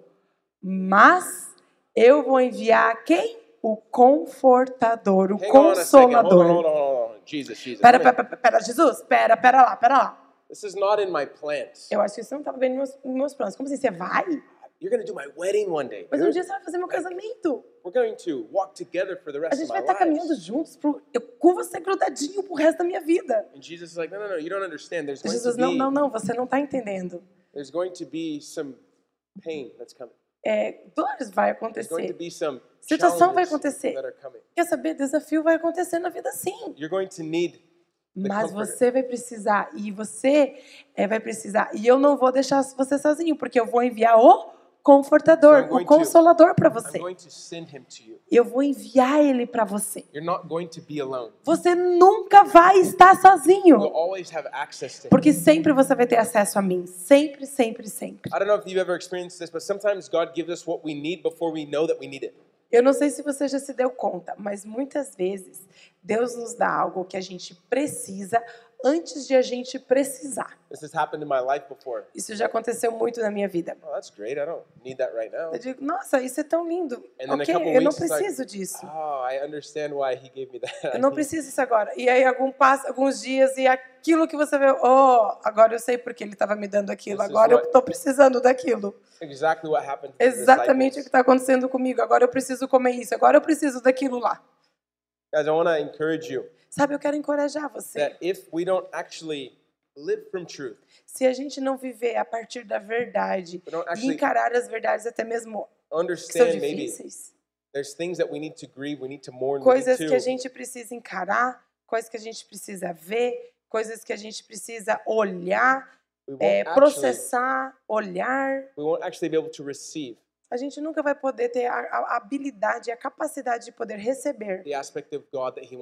mas 0.63 1.51
eu 1.96 2.24
vou 2.24 2.40
enviar 2.40 3.04
quem? 3.04 3.40
O 3.62 3.78
confortador, 3.78 5.32
o 5.32 5.36
Hang 5.36 5.46
a 5.48 5.52
consolador. 5.52 6.46
on, 6.46 6.54
hold 6.54 6.66
on, 6.66 6.72
hold 6.72 7.12
on. 7.12 7.22
Jesus, 7.26 7.58
Jesus. 7.60 7.82
Pera, 7.82 8.00
pera, 8.00 8.24
pera, 8.24 8.60
Jesus, 8.60 9.02
pera, 9.04 9.38
pera 9.38 9.62
lá, 9.62 9.76
pera 9.76 9.98
lá. 9.98 10.34
This 10.50 10.64
is 10.64 10.76
not 10.76 11.02
in 11.02 11.12
my 11.12 11.26
plans. 11.26 11.90
Eu 11.92 12.02
acho 12.02 12.16
que 12.16 12.22
isso 12.22 12.34
não 12.34 12.42
estava 12.42 12.58
bem 12.58 12.72
nos 12.76 12.90
meus, 12.90 13.04
nos 13.06 13.16
meus 13.16 13.34
planos. 13.36 13.56
Como 13.56 13.68
assim? 13.68 13.78
Você 13.78 13.92
vai? 13.92 14.26
You're 14.82 14.90
going 14.90 15.06
to 15.06 15.14
do 15.14 15.16
my 15.16 15.28
wedding 15.38 15.70
one 15.70 15.88
day. 15.88 16.08
Mas 16.10 16.20
um 16.22 16.32
dia 16.32 16.44
você 16.44 16.50
vai 16.50 16.64
fazer 16.64 16.80
meu 16.80 16.88
casamento. 16.88 17.64
We're 17.86 17.94
going 17.94 18.16
to 18.26 18.48
walk 18.52 18.74
together 18.74 19.16
for 19.24 19.32
the 19.32 19.38
A 19.38 19.42
rest 19.44 19.58
gente 19.60 19.66
of 19.66 19.74
vai 19.74 19.82
my 19.82 19.86
estar 19.86 19.94
caminhando 19.94 20.34
juntos 20.36 20.76
pro, 20.76 21.00
eu, 21.14 21.22
com 21.22 21.54
você 21.54 21.80
grudadinho 21.80 22.42
pro 22.42 22.56
resto 22.56 22.80
da 22.80 22.84
minha 22.84 23.00
vida. 23.00 23.48
And 23.56 23.62
Jesus 23.62 23.92
is 23.92 23.98
like, 23.98 24.12
"No, 24.12 24.20
no, 24.20 24.28
no. 24.28 24.40
You 24.40 24.50
don't 24.50 24.66
understand. 24.66 25.06
There's 25.06 25.22
going 25.22 25.34
Jesus, 25.34 25.56
to 25.56 25.62
não, 25.62 25.72
be 25.72 25.78
não, 25.78 25.92
não, 25.92 26.10
você 26.10 26.34
não 26.34 26.46
está 26.46 26.60
entendendo. 26.60 27.22
there's 27.54 27.70
going 27.70 27.92
to 27.92 28.06
be 28.08 28.42
some 28.42 28.74
pain 29.44 29.72
that's 29.78 29.94
coming. 29.94 30.16
É, 30.44 30.80
dores 30.96 31.30
vai 31.30 31.52
acontecer. 31.52 31.90
Situação 32.82 33.34
vai 33.34 33.44
acontecer. 33.44 33.94
Quer 34.56 34.66
saber? 34.66 34.96
Desafio 34.96 35.44
vai 35.44 35.56
acontecer 35.56 36.00
na 36.00 36.10
vida 36.10 36.32
sim. 36.32 36.74
Mas 38.16 38.52
você 38.52 38.92
vai 38.92 39.04
precisar, 39.04 39.70
e 39.74 39.90
você 39.92 40.62
é, 40.96 41.08
vai 41.08 41.20
precisar, 41.20 41.70
e 41.74 41.88
eu 41.88 41.98
não 41.98 42.18
vou 42.18 42.30
deixar 42.32 42.62
você 42.62 42.98
sozinho, 42.98 43.38
porque 43.38 43.58
eu 43.58 43.66
vou 43.66 43.82
enviar 43.82 44.20
o 44.20 44.52
confortador, 44.84 45.67
o 45.72 45.86
consolador 45.86 46.56
para 46.56 46.70
você. 46.70 47.00
Eu 48.32 48.46
vou 48.46 48.63
enviar 48.63 49.20
ele 49.20 49.46
para 49.46 49.63
você. 49.63 50.06
Você 51.44 51.76
nunca 51.76 52.44
vai 52.44 52.80
estar 52.80 53.20
sozinho, 53.22 53.78
porque 55.10 55.34
sempre 55.34 55.74
você 55.74 55.94
vai 55.96 56.08
ter 56.08 56.17
acesso 56.17 56.58
a 56.58 56.62
mim. 56.62 56.86
Sempre, 56.88 57.46
sempre, 57.46 57.88
sempre. 57.89 58.32
Eu 62.72 62.82
não 62.82 62.94
sei 62.94 63.10
se 63.10 63.22
você 63.22 63.50
já 63.50 63.60
se 63.60 63.74
deu 63.74 63.89
conta, 63.89 64.34
mas 64.38 64.63
muitas 64.63 65.13
vezes 65.13 65.67
Deus 66.02 66.36
nos 66.38 66.54
dá 66.54 66.74
algo 66.74 67.04
que 67.04 67.17
a 67.17 67.22
gente 67.22 67.54
precisa 67.70 68.41
antes 68.84 69.28
de 69.28 69.36
a 69.36 69.41
gente 69.41 69.78
precisar. 69.80 70.58
This 70.70 70.84
has 70.84 70.96
happened 70.96 71.24
in 71.24 71.28
my 71.28 71.39
life 71.39 71.65
before. 71.67 72.04
Isso 72.15 72.36
já 72.36 72.46
aconteceu 72.46 72.91
muito 72.91 73.20
na 73.20 73.30
minha 73.30 73.48
vida. 73.48 73.78
Oh, 73.84 73.91
that's 73.91 74.10
great. 74.10 74.39
I 74.39 74.46
don't 74.46 74.63
need 74.84 74.98
that 74.98 75.13
right 75.15 75.32
now. 75.32 75.54
Eu 75.54 75.60
digo, 75.60 75.84
nossa, 75.84 76.22
isso 76.22 76.39
é 76.39 76.44
tão 76.44 76.67
lindo. 76.67 76.96
And 77.20 77.34
Ok, 77.34 77.54
eu 77.54 77.82
não 77.82 77.91
like, 77.91 78.08
preciso 78.08 78.46
disso. 78.46 78.80
Oh, 78.84 79.28
I 79.28 79.46
understand 79.46 79.94
why 79.94 80.15
he 80.15 80.30
gave 80.30 80.52
me 80.52 80.60
that. 80.60 80.74
Eu 80.94 81.00
não 81.00 81.12
preciso 81.12 81.48
disso 81.48 81.62
agora. 81.62 81.91
E 81.96 82.10
aí 82.10 82.24
algum 82.24 82.52
passo, 82.52 82.88
alguns 82.88 83.22
dias 83.22 83.58
e 83.58 83.67
aquilo 83.67 84.28
que 84.28 84.38
você 84.38 84.58
vê, 84.58 84.72
oh, 84.72 85.38
agora 85.44 85.74
eu 85.74 85.80
sei 85.80 85.98
porque 85.98 86.24
ele 86.24 86.34
estava 86.34 86.56
me 86.56 86.67
dando 86.67 86.89
aquilo. 86.89 87.22
Agora 87.22 87.54
eu 87.54 87.60
estou 87.60 87.82
precisando 87.82 88.41
daquilo. 88.41 88.96
exactly 89.22 89.70
what 89.70 89.88
happened 89.88 90.13
to 90.13 90.17
the 90.17 90.26
Exatamente 90.26 91.00
o 91.00 91.02
que 91.02 91.08
está 91.08 91.20
acontecendo 91.20 91.70
comigo. 91.70 92.02
Agora 92.02 92.24
eu 92.24 92.30
preciso 92.30 92.67
comer 92.67 92.91
isso. 92.91 93.13
Agora 93.13 93.38
eu 93.38 93.41
preciso 93.41 93.82
daquilo 93.82 94.20
lá. 94.20 94.41
Guys, 95.34 95.48
I 95.48 95.52
want 95.52 95.67
to 95.67 95.80
encourage 95.80 96.30
you 96.30 96.46
Sabe, 96.70 96.94
eu 96.94 97.00
quero 97.00 97.15
encorajar 97.15 97.70
você. 97.72 98.00
that 98.00 98.17
if 98.22 98.50
we 98.52 98.65
don't 98.65 98.88
actually 98.91 99.58
live 99.96 100.30
from 100.30 100.46
truth, 100.46 100.78
Se 101.06 101.26
a 101.26 101.34
gente 101.34 101.62
não 101.62 101.78
viver 101.78 102.15
a 102.17 102.26
partir 102.26 102.63
da 102.65 102.80
verdade 102.80 103.62
e 103.98 104.08
encarar 104.08 104.54
as 104.54 104.67
verdades 104.67 105.06
até 105.06 105.24
mesmo 105.24 105.67
que 105.89 106.15
são 106.17 106.50
difíceis, 106.52 107.34
there's 107.74 107.94
things 107.94 108.17
that 108.17 108.32
we 108.32 108.39
need 108.39 108.56
to 108.56 108.67
grieve, 108.67 109.02
we 109.02 109.08
need 109.08 109.24
to 109.24 109.32
mourn, 109.32 109.60
we 109.62 109.65
coisas 109.65 109.98
que 109.98 110.13
a 110.13 110.20
gente 110.20 110.50
precisa 110.50 110.94
encarar, 110.94 111.65
coisas 111.88 112.10
que 112.10 112.17
a 112.17 112.20
gente 112.20 112.46
precisa 112.46 112.91
ver, 112.94 113.54
coisas 113.70 114.04
que 114.04 114.12
a 114.12 114.17
gente 114.17 114.44
precisa 114.44 115.00
olhar, 115.06 115.98
é, 116.39 116.63
processar, 116.63 117.74
olhar. 117.88 118.70
we 118.78 118.84
won't 118.84 119.04
actually 119.04 119.30
be 119.30 119.38
able 119.38 119.50
to 119.52 119.63
receive 119.63 120.17
A 120.52 120.58
gente 120.58 120.82
nunca 120.82 121.02
vai 121.02 121.16
poder 121.16 121.48
ter 121.50 121.66
a, 121.66 121.74
a 121.80 122.18
habilidade, 122.18 122.92
a 122.92 122.98
capacidade 122.98 123.64
de 123.66 123.72
poder 123.72 123.96
receber 123.98 124.64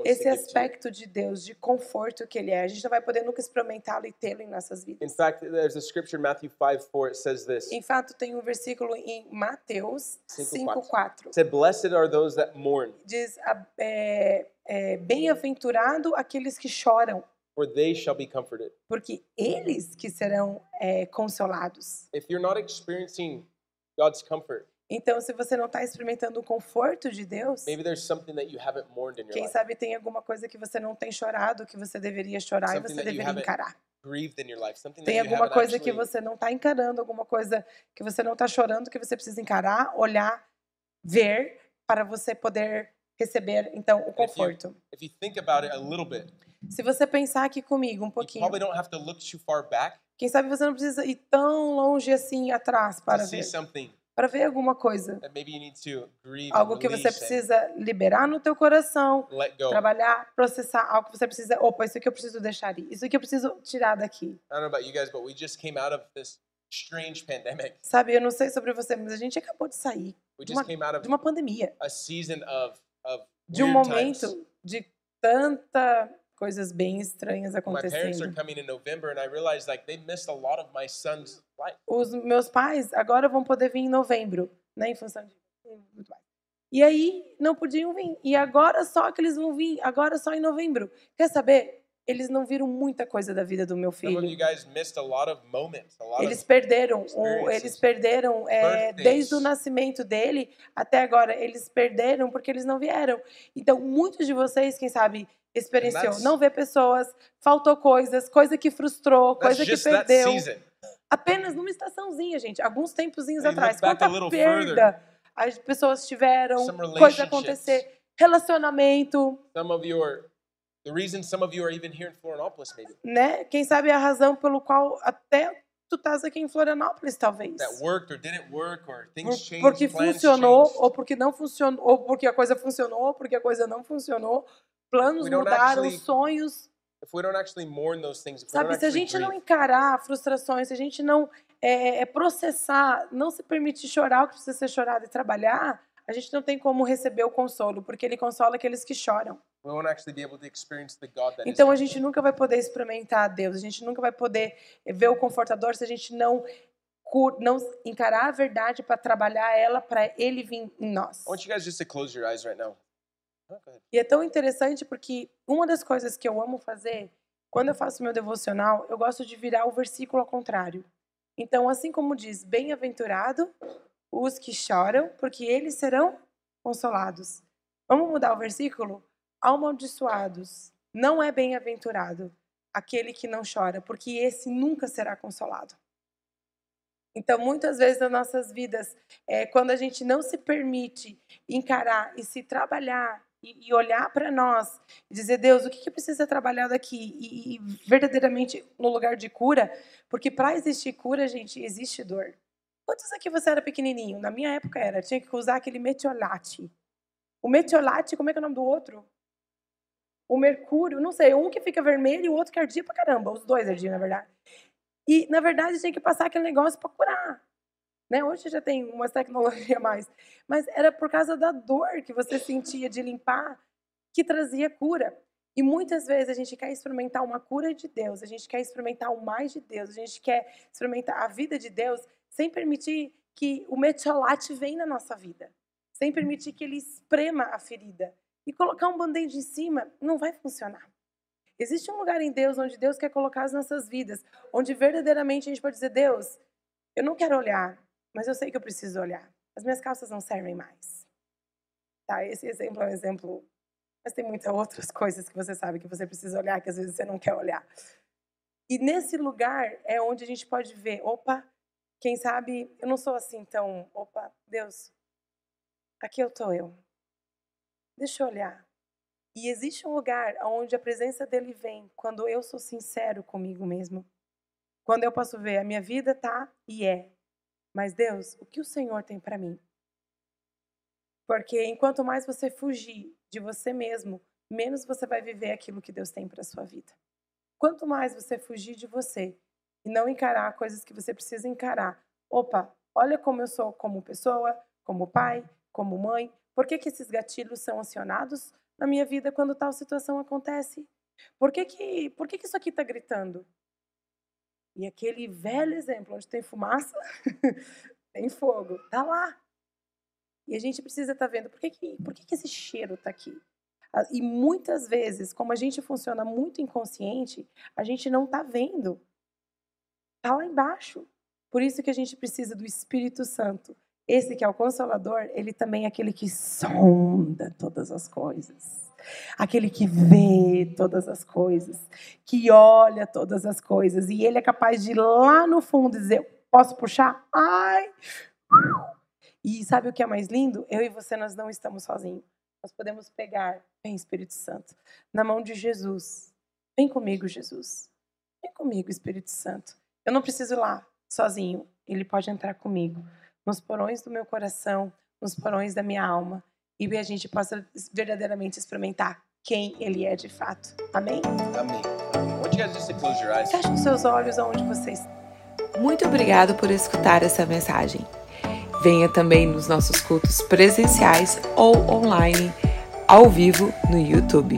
esse 0.05 0.27
aspecto 0.29 0.91
de 0.91 1.07
Deus, 1.07 1.43
de 1.43 1.55
conforto 1.55 2.27
que 2.27 2.37
Ele 2.37 2.51
é. 2.51 2.61
A 2.61 2.67
gente 2.67 2.83
não 2.83 2.89
vai 2.91 3.01
poder 3.01 3.23
nunca 3.23 3.41
experimentá-lo 3.41 4.05
e 4.05 4.11
tê-lo 4.11 4.43
em 4.43 4.47
nossas 4.47 4.83
In 4.83 4.85
vidas. 4.85 5.15
fact, 5.15 5.41
there's 5.41 5.75
a 5.75 5.81
scripture, 5.81 6.21
Matthew 6.21 6.51
5 6.51 6.87
4, 6.91 7.07
it 7.07 7.17
says 7.17 7.45
this. 7.45 7.71
Em 7.71 7.81
fato, 7.81 8.13
tem 8.13 8.35
um 8.35 8.41
versículo 8.41 8.95
em 8.95 9.27
Mateus 9.31 10.19
Cinco, 10.27 10.81
5,4. 10.83 11.25
It 11.25 11.33
said, 11.33 11.49
Blessed 11.49 11.93
are 11.93 12.07
those 12.07 12.35
that 12.35 12.55
mourn, 12.55 12.93
Diz, 13.05 13.39
é, 13.77 14.45
é, 14.67 14.97
bem-aventurado 14.97 16.15
aqueles 16.15 16.59
que 16.59 16.69
choram, 16.69 17.23
for 17.55 17.65
they 17.65 17.95
shall 17.95 18.15
be 18.15 18.27
comforted. 18.27 18.71
porque 18.87 19.23
eles 19.35 19.95
que 19.95 20.09
serão 20.11 20.61
é, 20.79 21.05
consolados. 21.07 22.07
If 22.13 22.29
you're 22.29 22.41
not 22.41 22.59
experiencing 22.59 23.45
God's 23.99 24.23
comfort, 24.23 24.65
Então, 24.89 25.21
se 25.21 25.33
você 25.33 25.55
não 25.57 25.65
está 25.65 25.83
experimentando 25.83 26.39
o 26.39 26.43
conforto 26.43 27.11
de 27.11 27.25
Deus, 27.25 27.65
maybe 27.65 27.83
there's 27.83 28.03
something 28.03 28.33
that 28.33 28.51
you 28.51 28.59
haven't 28.59 28.87
mourned 28.95 29.19
in 29.21 29.25
your 29.25 29.33
quem 29.33 29.43
life, 29.43 29.53
sabe 29.53 29.75
tem 29.75 29.93
alguma 29.95 30.21
coisa 30.21 30.47
que 30.47 30.57
você 30.57 30.79
não 30.79 30.95
tem 30.95 31.11
chorado, 31.11 31.65
que 31.65 31.77
você 31.77 31.99
deveria 31.99 32.39
chorar 32.39 32.69
e 32.69 32.77
Something 32.77 32.87
você 32.87 32.95
that 32.95 33.05
you 33.07 33.11
deveria 33.11 33.29
haven't 33.29 33.43
encarar. 33.43 33.75
grieved 34.03 34.41
in 34.41 34.49
your 34.49 34.59
life, 34.59 34.79
something 34.79 35.01
that 35.01 35.05
Tem 35.05 35.17
you 35.17 35.23
alguma 35.23 35.45
haven't 35.45 35.53
coisa 35.53 35.77
que 35.79 35.89
actually 35.89 36.07
você 36.07 36.21
não 36.21 36.33
está 36.35 36.51
encarando, 36.51 37.01
alguma 37.01 37.25
coisa 37.25 37.65
que 37.95 38.03
você 38.03 38.23
não 38.23 38.33
está 38.33 38.47
chorando, 38.47 38.89
que 38.89 38.97
você 38.97 39.15
precisa 39.15 39.39
encarar, 39.41 39.93
olhar, 39.95 40.43
ver, 41.03 41.59
para 41.85 42.03
você 42.03 42.33
poder 42.33 42.91
receber, 43.19 43.69
então, 43.73 43.99
o 43.99 44.09
And 44.09 44.09
if 44.09 44.17
you, 44.17 44.27
conforto. 44.27 44.75
if 44.93 45.01
you 45.01 45.09
think 45.19 45.37
about 45.37 45.65
it 45.67 45.75
a 45.75 45.79
little 45.79 46.05
bit, 46.05 46.33
Se 46.69 46.83
você 46.83 47.05
pensar 47.07 47.45
aqui 47.45 47.61
comigo 47.61 48.05
um 48.05 48.11
pouquinho, 48.11 48.45
probably 48.45 48.59
don't 48.59 48.77
have 48.77 48.89
to 48.89 48.97
look 48.97 49.19
too 49.19 49.39
far 49.39 49.67
back 49.69 49.97
quem 50.19 50.27
sabe 50.27 50.49
você 50.49 50.65
não 50.65 50.73
precisa 50.73 51.05
ir 51.05 51.15
tão 51.15 51.77
longe 51.77 52.11
assim 52.11 52.51
atrás 52.51 52.99
para 52.99 53.25
ver, 53.25 53.41
para 54.13 54.27
ver 54.27 54.43
alguma 54.43 54.75
coisa. 54.75 55.17
that 55.21 55.33
maybe 55.33 55.53
you 55.53 55.59
need 55.59 55.81
to 55.81 56.09
grieve 56.21 56.51
Algo 56.51 56.77
que 56.77 56.89
você 56.89 57.03
precisa 57.03 57.71
liberar 57.77 58.27
no 58.27 58.37
teu 58.37 58.53
coração, 58.53 59.25
let 59.31 59.57
go. 59.57 59.67
I 59.67 59.69
trabalhar, 59.69 60.29
processar, 60.35 60.85
algo 60.89 61.09
que 61.09 61.17
você 61.17 61.25
precisa, 61.25 61.57
opa, 61.61 61.85
isso 61.85 61.97
aqui 61.97 62.07
eu 62.09 62.11
preciso 62.11 62.41
deixar 62.41 62.77
ir, 62.77 62.91
isso 62.91 63.05
aqui 63.05 63.15
eu 63.15 63.19
preciso 63.21 63.57
tirar 63.63 63.95
daqui. 63.95 64.37
Sabe, 67.81 68.13
eu 68.13 68.21
não 68.21 68.31
sei 68.31 68.49
sobre 68.49 68.73
você, 68.73 68.97
mas 68.97 69.13
a 69.13 69.17
gente 69.17 69.39
acabou 69.39 69.69
de 69.69 69.75
sair 69.77 70.17
de 70.37 70.51
uma, 70.51 70.63
de 70.99 71.07
uma 71.07 71.17
pandemia, 71.17 71.73
a 71.79 71.87
season 71.87 72.43
of 72.45 72.77
de 73.47 73.63
um 73.63 73.73
weird 73.73 73.89
times. 73.89 74.21
momento 74.21 74.47
de 74.63 74.85
tanta 75.21 76.09
coisas 76.35 76.71
bem 76.71 77.01
estranhas 77.01 77.53
My 77.53 77.61
parents 77.61 77.93
are 77.93 77.99
acontecendo. 77.99 78.35
coming 78.35 78.57
in 78.57 78.65
November, 78.65 79.11
and 79.11 79.19
I 79.19 79.27
realized 79.27 79.67
like 79.67 79.85
they 79.85 79.97
missed 79.97 80.29
a 80.29 80.33
lot 80.33 80.59
of 80.59 80.69
my 80.73 80.87
son's 80.87 81.43
life. 81.59 81.77
Os 81.85 82.13
meus 82.13 82.47
pais 82.49 82.93
agora 82.93 83.27
vão 83.27 83.43
poder 83.43 83.69
vir 83.69 83.79
em 83.79 83.89
novembro, 83.89 84.49
né, 84.75 84.89
em 84.89 84.95
função 84.95 85.25
de. 85.25 85.35
E 86.71 86.83
aí 86.83 87.35
não 87.39 87.55
podiam 87.55 87.93
vir. 87.93 88.17
E 88.23 88.35
agora 88.35 88.85
só 88.85 89.11
que 89.11 89.19
eles 89.19 89.35
vão 89.35 89.53
vir, 89.55 89.79
agora 89.81 90.17
só 90.17 90.33
em 90.33 90.39
novembro. 90.39 90.89
Quer 91.17 91.27
saber? 91.29 91.78
Eles 92.09 92.27
não 92.27 92.43
viram 92.43 92.65
muita 92.65 93.05
coisa 93.05 93.35
da 93.35 93.43
vida 93.43 93.67
do 93.67 93.77
meu 93.77 93.91
filho. 93.91 94.19
moments, 95.51 95.95
Eles 96.23 96.43
perderam, 96.43 97.05
o, 97.13 97.49
eles 97.51 97.77
perderam 97.77 98.49
é, 98.49 98.91
desde 98.93 99.35
o 99.35 99.39
nascimento 99.39 100.03
dele 100.03 100.49
até 100.75 101.03
agora. 101.03 101.35
Eles 101.35 101.69
perderam 101.69 102.31
porque 102.31 102.49
eles 102.49 102.65
não 102.65 102.79
vieram. 102.79 103.21
Então, 103.55 103.79
muitos 103.79 104.25
de 104.25 104.33
vocês, 104.33 104.75
quem 104.75 104.89
sabe, 104.89 105.27
experienciou 105.53 106.19
não 106.21 106.35
ver 106.35 106.49
pessoas, 106.49 107.07
faltou 107.39 107.77
coisas, 107.77 108.27
coisa 108.27 108.57
que 108.57 108.71
frustrou, 108.71 109.35
coisa 109.35 109.63
que 109.63 109.77
perdeu. 109.77 110.31
Apenas 111.11 111.53
numa 111.53 111.69
estaçãozinha, 111.69 112.39
gente, 112.39 112.59
alguns 112.59 112.91
tempozinhos 112.91 113.45
atrás. 113.45 113.79
Quanta 113.79 114.09
perda 114.31 114.99
as 115.35 115.59
pessoas 115.59 116.07
tiveram, 116.07 116.65
coisa 116.97 117.23
acontecer, 117.23 117.99
relacionamento, 118.19 119.39
Some 119.55 119.71
of 119.71 119.87
you 119.87 120.03
are 120.03 120.28
the 120.89 120.93
reason 120.93 121.23
some 121.23 121.43
of 121.43 121.55
you 121.55 121.63
are 121.63 121.71
even 121.73 121.91
here 121.91 122.09
in 122.09 122.15
Florianopolis, 122.21 122.69
maybe. 122.75 122.95
né? 123.03 123.43
Quem 123.45 123.63
sabe 123.63 123.91
a 123.91 123.97
razão 123.97 124.35
pelo 124.35 124.59
qual 124.61 124.97
até 125.03 125.63
tu 125.89 125.95
estás 125.95 126.23
aqui 126.23 126.39
em 126.39 126.47
Florianópolis, 126.47 127.17
talvez. 127.17 127.55
That 127.57 127.81
worked 127.81 128.11
or 128.13 128.17
didn't 128.19 128.51
work 128.51 128.83
or 128.89 129.05
Por- 129.05 129.13
things 129.13 129.39
changed, 129.39 129.61
porque 129.61 129.87
funcionou, 129.87 130.65
changed. 130.65 130.83
ou 130.83 130.91
porque 130.91 131.15
não 131.15 131.31
funcionou, 131.33 131.83
ou 131.87 131.97
porque 132.05 132.27
a 132.27 132.33
coisa 132.33 132.55
funcionou, 132.55 133.01
ou 133.07 133.13
porque 133.13 133.35
a 133.35 133.41
coisa 133.41 133.65
não 133.67 133.83
funcionou. 133.83 134.45
Planos 134.91 135.29
mudaram, 135.29 135.83
actually- 135.83 135.97
sonhos. 135.99 136.69
If 137.01 137.13
we 137.13 137.21
don't 137.23 137.37
actually 137.37 137.65
mourn 137.69 138.01
those 138.01 138.21
things, 138.21 138.41
if 138.41 138.49
we 138.49 138.51
Sabe, 138.51 138.69
don't 138.71 138.79
se 138.81 138.85
a 138.85 138.89
gente 138.89 139.17
não 139.17 139.29
grieve, 139.29 139.37
encarar 139.43 140.03
frustrações, 140.03 140.67
se 140.67 140.73
a 140.73 140.77
gente 140.77 141.01
não 141.01 141.29
é, 141.61 142.01
é, 142.01 142.05
processar, 142.05 143.07
não 143.11 143.31
se 143.31 143.41
permitir 143.41 143.87
chorar 143.87 144.23
o 144.23 144.27
que 144.27 144.33
precisa 144.33 144.57
ser 144.57 144.67
chorado 144.67 145.05
e 145.05 145.07
trabalhar, 145.07 145.81
a 146.07 146.11
gente 146.11 146.31
não 146.33 146.41
tem 146.41 146.59
como 146.59 146.83
receber 146.83 147.23
o 147.23 147.31
consolo, 147.31 147.81
porque 147.81 148.05
ele 148.05 148.17
consola 148.17 148.55
aqueles 148.57 148.83
que 148.83 148.93
choram. 148.93 149.39
We 149.63 149.71
won't 149.71 149.87
actually 149.87 150.13
be 150.13 150.21
able 150.21 150.37
to 150.37 150.45
experience 150.45 150.97
the 150.97 151.07
God 151.07 151.35
that 151.35 151.47
is 151.47 151.53
Então 151.53 151.69
a 151.69 151.75
gente 151.75 151.99
nunca 151.99 152.21
vai 152.21 152.33
poder 152.33 152.57
experimentar 152.57 153.33
Deus, 153.33 153.55
a 153.55 153.59
gente 153.59 153.83
nunca 153.83 154.01
vai 154.01 154.11
poder 154.11 154.57
ver 154.85 155.07
o 155.09 155.15
confortador 155.15 155.75
se 155.75 155.83
a 155.83 155.87
gente 155.87 156.13
não 156.13 156.43
não 157.39 157.57
encarar 157.83 158.27
a 158.27 158.31
verdade 158.31 158.83
para 158.83 158.95
trabalhar 158.95 159.57
ela 159.57 159.81
para 159.81 160.13
ele 160.15 160.43
vir 160.43 160.71
em 160.79 160.91
nós. 160.91 161.25
I 161.25 161.29
want 161.29 161.43
you 161.43 161.51
guys 161.51 161.63
just 161.63 161.79
to 161.79 161.85
close 161.85 162.15
your 162.15 162.27
eyes 162.29 162.43
right 162.43 162.57
now. 162.57 162.77
Go 163.49 163.55
ahead. 163.55 163.81
E 163.91 163.97
é 163.97 164.03
tão 164.03 164.23
interessante 164.23 164.85
porque 164.85 165.27
uma 165.47 165.65
das 165.65 165.83
coisas 165.83 166.15
que 166.15 166.29
eu 166.29 166.39
amo 166.39 166.59
fazer, 166.59 167.09
quando 167.49 167.69
eu 167.69 167.75
faço 167.75 168.03
meu 168.03 168.13
devocional, 168.13 168.85
eu 168.89 168.97
gosto 168.97 169.25
de 169.25 169.35
virar 169.35 169.65
o 169.65 169.71
versículo 169.71 170.21
ao 170.21 170.27
contrário. 170.27 170.85
Então, 171.35 171.67
assim 171.67 171.91
como 171.91 172.15
diz, 172.15 172.43
bem-aventurado 172.43 173.49
os 174.11 174.37
que 174.37 174.53
choram, 174.53 175.09
porque 175.17 175.45
eles 175.45 175.75
serão 175.75 176.17
consolados. 176.61 177.41
Vamos 177.87 178.09
mudar 178.09 178.33
o 178.33 178.37
versículo? 178.37 179.03
Amaldiçoados. 179.41 180.71
Não 180.93 181.21
é 181.21 181.31
bem-aventurado 181.31 182.33
aquele 182.73 183.13
que 183.13 183.27
não 183.27 183.41
chora, 183.41 183.81
porque 183.81 184.11
esse 184.11 184.49
nunca 184.49 184.87
será 184.87 185.15
consolado. 185.15 185.75
Então, 187.15 187.39
muitas 187.39 187.77
vezes 187.77 187.99
nas 187.99 188.11
nossas 188.11 188.51
vidas, 188.51 188.95
é, 189.27 189.45
quando 189.45 189.71
a 189.71 189.75
gente 189.75 190.03
não 190.03 190.21
se 190.21 190.37
permite 190.37 191.19
encarar 191.47 192.13
e 192.15 192.23
se 192.23 192.43
trabalhar 192.43 193.23
e, 193.41 193.67
e 193.67 193.73
olhar 193.73 194.11
para 194.13 194.31
nós 194.31 194.79
e 195.09 195.13
dizer, 195.13 195.37
Deus, 195.37 195.65
o 195.65 195.69
que, 195.69 195.79
que 195.79 195.91
precisa 195.91 196.17
ser 196.17 196.27
trabalhado 196.27 196.73
aqui? 196.73 197.15
E, 197.19 197.55
e 197.55 197.59
verdadeiramente 197.87 198.65
no 198.77 198.89
lugar 198.89 199.15
de 199.15 199.29
cura, 199.29 199.71
porque 200.07 200.29
para 200.29 200.53
existir 200.53 200.93
cura, 200.93 201.27
gente, 201.27 201.61
existe 201.61 202.03
dor. 202.03 202.33
Quantos 202.85 203.11
aqui 203.13 203.29
você 203.29 203.49
era 203.49 203.61
pequenininho? 203.61 204.19
Na 204.19 204.31
minha 204.31 204.53
época 204.55 204.79
era, 204.79 205.01
tinha 205.01 205.19
que 205.19 205.35
usar 205.35 205.55
aquele 205.55 205.79
metiolate. 205.79 206.71
O 207.41 207.49
metiolate, 207.49 208.17
como 208.17 208.29
é 208.29 208.33
que 208.33 208.39
é 208.39 208.41
o 208.41 208.43
nome 208.43 208.55
do 208.55 208.63
outro? 208.63 209.05
O 210.29 210.37
mercúrio, 210.37 211.01
não 211.01 211.11
sei, 211.11 211.33
um 211.33 211.49
que 211.49 211.59
fica 211.59 211.81
vermelho 211.81 212.25
e 212.25 212.29
o 212.29 212.33
outro 212.33 212.53
que 212.53 212.59
ardia 212.59 212.83
pra 212.83 212.93
caramba. 212.93 213.31
Os 213.31 213.43
dois 213.43 213.67
ardiam, 213.67 213.91
na 213.91 213.97
verdade. 213.97 214.27
E, 215.07 215.27
na 215.27 215.39
verdade, 215.39 215.79
tinha 215.79 215.91
que 215.91 215.99
passar 215.99 216.27
aquele 216.27 216.43
negócio 216.43 216.79
para 216.79 216.89
curar. 216.89 217.43
Né? 218.07 218.23
Hoje 218.23 218.47
já 218.47 218.61
tem 218.61 218.85
umas 218.91 219.11
tecnologias 219.11 219.71
a 219.75 219.79
mais. 219.79 220.07
Mas 220.47 220.67
era 220.69 220.91
por 220.91 221.09
causa 221.09 221.35
da 221.35 221.51
dor 221.51 222.03
que 222.03 222.13
você 222.13 222.37
sentia 222.37 222.87
de 222.87 223.01
limpar 223.01 223.59
que 224.13 224.23
trazia 224.23 224.69
cura. 224.69 225.17
E 225.55 225.63
muitas 225.63 226.05
vezes 226.05 226.29
a 226.29 226.33
gente 226.33 226.55
quer 226.55 226.71
experimentar 226.71 227.23
uma 227.23 227.39
cura 227.39 227.73
de 227.73 227.87
Deus, 227.87 228.23
a 228.23 228.25
gente 228.25 228.47
quer 228.47 228.61
experimentar 228.61 229.11
o 229.11 229.21
mais 229.25 229.51
de 229.51 229.59
Deus, 229.59 229.89
a 229.89 229.93
gente 229.93 230.21
quer 230.21 230.47
experimentar 230.71 231.21
a 231.21 231.27
vida 231.27 231.57
de 231.57 231.69
Deus 231.69 232.01
sem 232.29 232.49
permitir 232.49 233.13
que 233.35 233.65
o 233.67 233.77
metiolate 233.77 234.53
venha 234.53 234.77
na 234.79 234.85
nossa 234.85 235.15
vida, 235.15 235.51
sem 235.91 236.11
permitir 236.11 236.53
que 236.53 236.63
ele 236.63 236.77
esprema 236.77 237.43
a 237.45 237.59
ferida. 237.59 238.13
E 238.49 238.53
colocar 238.53 238.87
um 238.87 238.97
band-aid 238.97 239.37
em 239.37 239.43
cima 239.43 239.93
não 240.01 240.17
vai 240.17 240.33
funcionar. 240.33 240.91
Existe 241.59 241.91
um 241.91 241.97
lugar 241.97 242.19
em 242.19 242.31
Deus 242.31 242.57
onde 242.57 242.79
Deus 242.79 242.97
quer 242.97 243.11
colocar 243.11 243.43
as 243.43 243.53
nossas 243.53 243.87
vidas, 243.87 244.25
onde 244.51 244.73
verdadeiramente 244.73 245.47
a 245.47 245.53
gente 245.53 245.61
pode 245.61 245.75
dizer: 245.75 245.91
Deus, 245.91 246.39
eu 246.95 247.03
não 247.03 247.15
quero 247.15 247.37
olhar, 247.37 247.79
mas 248.11 248.27
eu 248.27 248.33
sei 248.33 248.49
que 248.49 248.57
eu 248.57 248.61
preciso 248.61 248.99
olhar. 248.99 249.31
As 249.55 249.63
minhas 249.63 249.79
calças 249.79 250.09
não 250.09 250.19
servem 250.19 250.55
mais. 250.55 251.07
Tá? 252.07 252.25
Esse 252.25 252.47
exemplo 252.47 252.81
é 252.81 252.87
um 252.87 252.89
exemplo. 252.89 253.47
Mas 254.03 254.15
tem 254.15 254.25
muitas 254.25 254.51
outras 254.51 254.89
coisas 254.89 255.29
que 255.29 255.35
você 255.35 255.53
sabe 255.53 255.77
que 255.77 255.87
você 255.87 256.07
precisa 256.07 256.39
olhar, 256.39 256.59
que 256.59 256.71
às 256.71 256.77
vezes 256.77 256.95
você 256.95 257.05
não 257.05 257.19
quer 257.19 257.35
olhar. 257.35 257.63
E 258.67 258.79
nesse 258.79 259.15
lugar 259.15 259.79
é 259.85 260.01
onde 260.01 260.23
a 260.23 260.27
gente 260.27 260.47
pode 260.47 260.73
ver: 260.73 261.01
opa, 261.03 261.47
quem 262.01 262.15
sabe 262.15 262.75
eu 262.79 262.87
não 262.87 262.97
sou 262.97 263.13
assim 263.13 263.45
tão. 263.45 263.87
Opa, 263.93 264.33
Deus, 264.47 264.91
aqui 266.01 266.19
eu 266.19 266.29
estou 266.29 266.51
eu. 266.51 266.88
Deixa 267.99 268.23
eu 268.23 268.27
olhar. 268.27 268.65
E 269.35 269.49
existe 269.49 269.85
um 269.85 269.93
lugar 269.93 270.33
onde 270.45 270.73
a 270.73 270.79
presença 270.79 271.27
dele 271.27 271.51
vem 271.51 271.91
quando 271.97 272.29
eu 272.29 272.41
sou 272.41 272.57
sincero 272.57 273.21
comigo 273.21 273.65
mesmo. 273.65 274.09
Quando 274.85 275.03
eu 275.03 275.11
posso 275.11 275.37
ver 275.37 275.57
a 275.57 275.65
minha 275.65 275.81
vida 275.81 276.15
tá 276.15 276.49
e 276.65 276.85
é. 276.85 277.11
Mas 277.75 277.93
Deus, 277.93 278.37
o 278.39 278.45
que 278.45 278.61
o 278.61 278.63
Senhor 278.63 279.03
tem 279.03 279.19
para 279.19 279.37
mim? 279.37 279.59
Porque 281.27 281.65
enquanto 281.65 282.01
mais 282.01 282.25
você 282.25 282.49
fugir 282.49 283.13
de 283.29 283.41
você 283.41 283.73
mesmo, 283.73 284.21
menos 284.49 284.85
você 284.85 285.05
vai 285.05 285.21
viver 285.21 285.51
aquilo 285.51 285.81
que 285.81 285.91
Deus 285.91 286.09
tem 286.09 286.25
para 286.25 286.41
sua 286.41 286.63
vida. 286.63 286.93
Quanto 287.57 287.85
mais 287.85 288.13
você 288.13 288.39
fugir 288.39 288.75
de 288.77 288.87
você 288.87 289.37
e 289.83 289.89
não 289.89 290.07
encarar 290.07 290.55
coisas 290.55 290.85
que 290.85 290.93
você 290.93 291.13
precisa 291.13 291.49
encarar. 291.49 292.01
Opa, 292.29 292.73
olha 292.95 293.17
como 293.17 293.41
eu 293.41 293.47
sou 293.47 293.73
como 293.73 294.01
pessoa, 294.01 294.57
como 294.85 295.05
pai, 295.05 295.43
como 295.73 295.97
mãe. 295.97 296.33
Por 296.59 296.67
que, 296.67 296.77
que 296.77 296.89
esses 296.89 297.09
gatilhos 297.09 297.61
são 297.61 297.79
acionados 297.79 298.53
na 298.77 298.85
minha 298.85 299.05
vida 299.05 299.31
quando 299.31 299.55
tal 299.55 299.71
situação 299.71 300.19
acontece? 300.19 300.85
Por 301.37 301.53
que, 301.53 301.63
que, 301.63 302.09
por 302.09 302.27
que, 302.27 302.37
que 302.37 302.47
isso 302.47 302.57
aqui 302.57 302.69
está 302.69 302.83
gritando? 302.83 303.47
E 304.75 304.85
aquele 304.85 305.25
velho 305.25 305.73
exemplo, 305.73 306.15
onde 306.15 306.27
tem 306.27 306.41
fumaça, 306.41 306.93
tem 308.11 308.27
fogo, 308.27 308.77
tá 308.89 309.03
lá. 309.03 309.41
E 310.45 310.53
a 310.53 310.59
gente 310.59 310.81
precisa 310.81 311.13
estar 311.13 311.27
tá 311.27 311.31
vendo 311.31 311.49
por 311.49 311.61
que, 311.61 311.69
que, 311.69 311.95
por 312.03 312.13
que, 312.13 312.25
que 312.25 312.35
esse 312.35 312.49
cheiro 312.49 312.95
está 312.95 313.09
aqui. 313.09 313.41
E 314.11 314.21
muitas 314.21 314.85
vezes, 314.85 315.31
como 315.31 315.53
a 315.53 315.55
gente 315.55 315.81
funciona 315.81 316.25
muito 316.25 316.59
inconsciente, 316.59 317.49
a 317.73 317.85
gente 317.85 318.09
não 318.09 318.25
está 318.25 318.43
vendo. 318.43 319.01
Está 320.17 320.35
lá 320.35 320.45
embaixo. 320.45 321.07
Por 321.49 321.61
isso 321.61 321.81
que 321.81 321.89
a 321.89 321.93
gente 321.93 322.17
precisa 322.17 322.53
do 322.53 322.65
Espírito 322.65 323.23
Santo. 323.23 323.77
Esse 324.09 324.35
que 324.35 324.43
é 324.43 324.47
o 324.47 324.53
Consolador, 324.55 325.29
ele 325.35 325.53
também 325.53 325.83
é 325.83 325.87
aquele 325.87 326.11
que 326.11 326.27
sonda 326.27 327.53
todas 327.59 327.91
as 327.91 328.07
coisas. 328.07 328.89
Aquele 329.37 329.69
que 329.69 329.85
vê 329.85 330.73
todas 330.75 331.07
as 331.07 331.23
coisas, 331.23 331.79
que 332.25 332.49
olha 332.49 333.05
todas 333.05 333.45
as 333.45 333.61
coisas. 333.61 334.09
E 334.09 334.25
ele 334.25 334.39
é 334.39 334.41
capaz 334.41 334.83
de 334.83 334.93
ir 334.93 334.95
lá 334.95 335.45
no 335.45 335.61
fundo 335.61 335.95
dizer: 335.95 336.27
Posso 336.49 336.75
puxar? 336.75 337.23
Ai! 337.31 337.93
E 339.43 339.63
sabe 339.63 339.89
o 339.89 339.93
que 339.93 340.01
é 340.01 340.07
mais 340.07 340.27
lindo? 340.27 340.65
Eu 340.71 340.81
e 340.81 340.89
você, 340.89 341.15
nós 341.15 341.35
não 341.35 341.47
estamos 341.47 341.83
sozinhos. 341.83 342.23
Nós 342.63 342.71
podemos 342.71 343.11
pegar, 343.11 343.63
vem 343.83 343.93
Espírito 343.93 344.33
Santo, 344.33 344.75
na 345.13 345.23
mão 345.23 345.39
de 345.39 345.53
Jesus. 345.53 346.33
Vem 346.75 346.89
comigo, 346.89 347.27
Jesus. 347.27 347.87
Vem 348.41 348.51
comigo, 348.55 348.89
Espírito 348.89 349.29
Santo. 349.29 349.77
Eu 350.03 350.11
não 350.11 350.21
preciso 350.23 350.55
ir 350.55 350.57
lá 350.57 350.83
sozinho. 351.07 351.67
Ele 351.87 352.03
pode 352.03 352.29
entrar 352.31 352.55
comigo 352.55 353.05
nos 353.49 353.59
porões 353.59 354.03
do 354.03 354.11
meu 354.11 354.23
coração, 354.23 354.93
nos 355.19 355.33
porões 355.33 355.73
da 355.73 355.81
minha 355.81 356.05
alma, 356.05 356.43
e 356.79 356.95
a 356.95 357.01
gente 357.01 357.27
possa 357.27 357.65
verdadeiramente 357.91 358.59
experimentar 358.59 359.19
quem 359.43 359.75
Ele 359.79 360.05
é 360.05 360.15
de 360.15 360.29
fato. 360.29 360.75
Amém? 360.93 361.19
Amém. 361.59 361.81
Eyes. 363.35 363.49
Feche 363.49 363.71
os 363.71 363.79
seus 363.79 364.05
olhos 364.05 364.37
aonde 364.37 364.63
vocês. 364.63 365.01
Muito 365.79 366.05
obrigado 366.05 366.53
por 366.53 366.69
escutar 366.69 367.23
essa 367.23 367.43
mensagem. 367.45 368.05
Venha 368.83 369.09
também 369.09 369.47
nos 369.47 369.67
nossos 369.67 369.99
cultos 369.99 370.43
presenciais 370.43 371.39
ou 371.55 371.75
online, 371.89 372.53
ao 373.07 373.29
vivo 373.29 373.73
no 373.89 373.97
YouTube. 373.97 374.57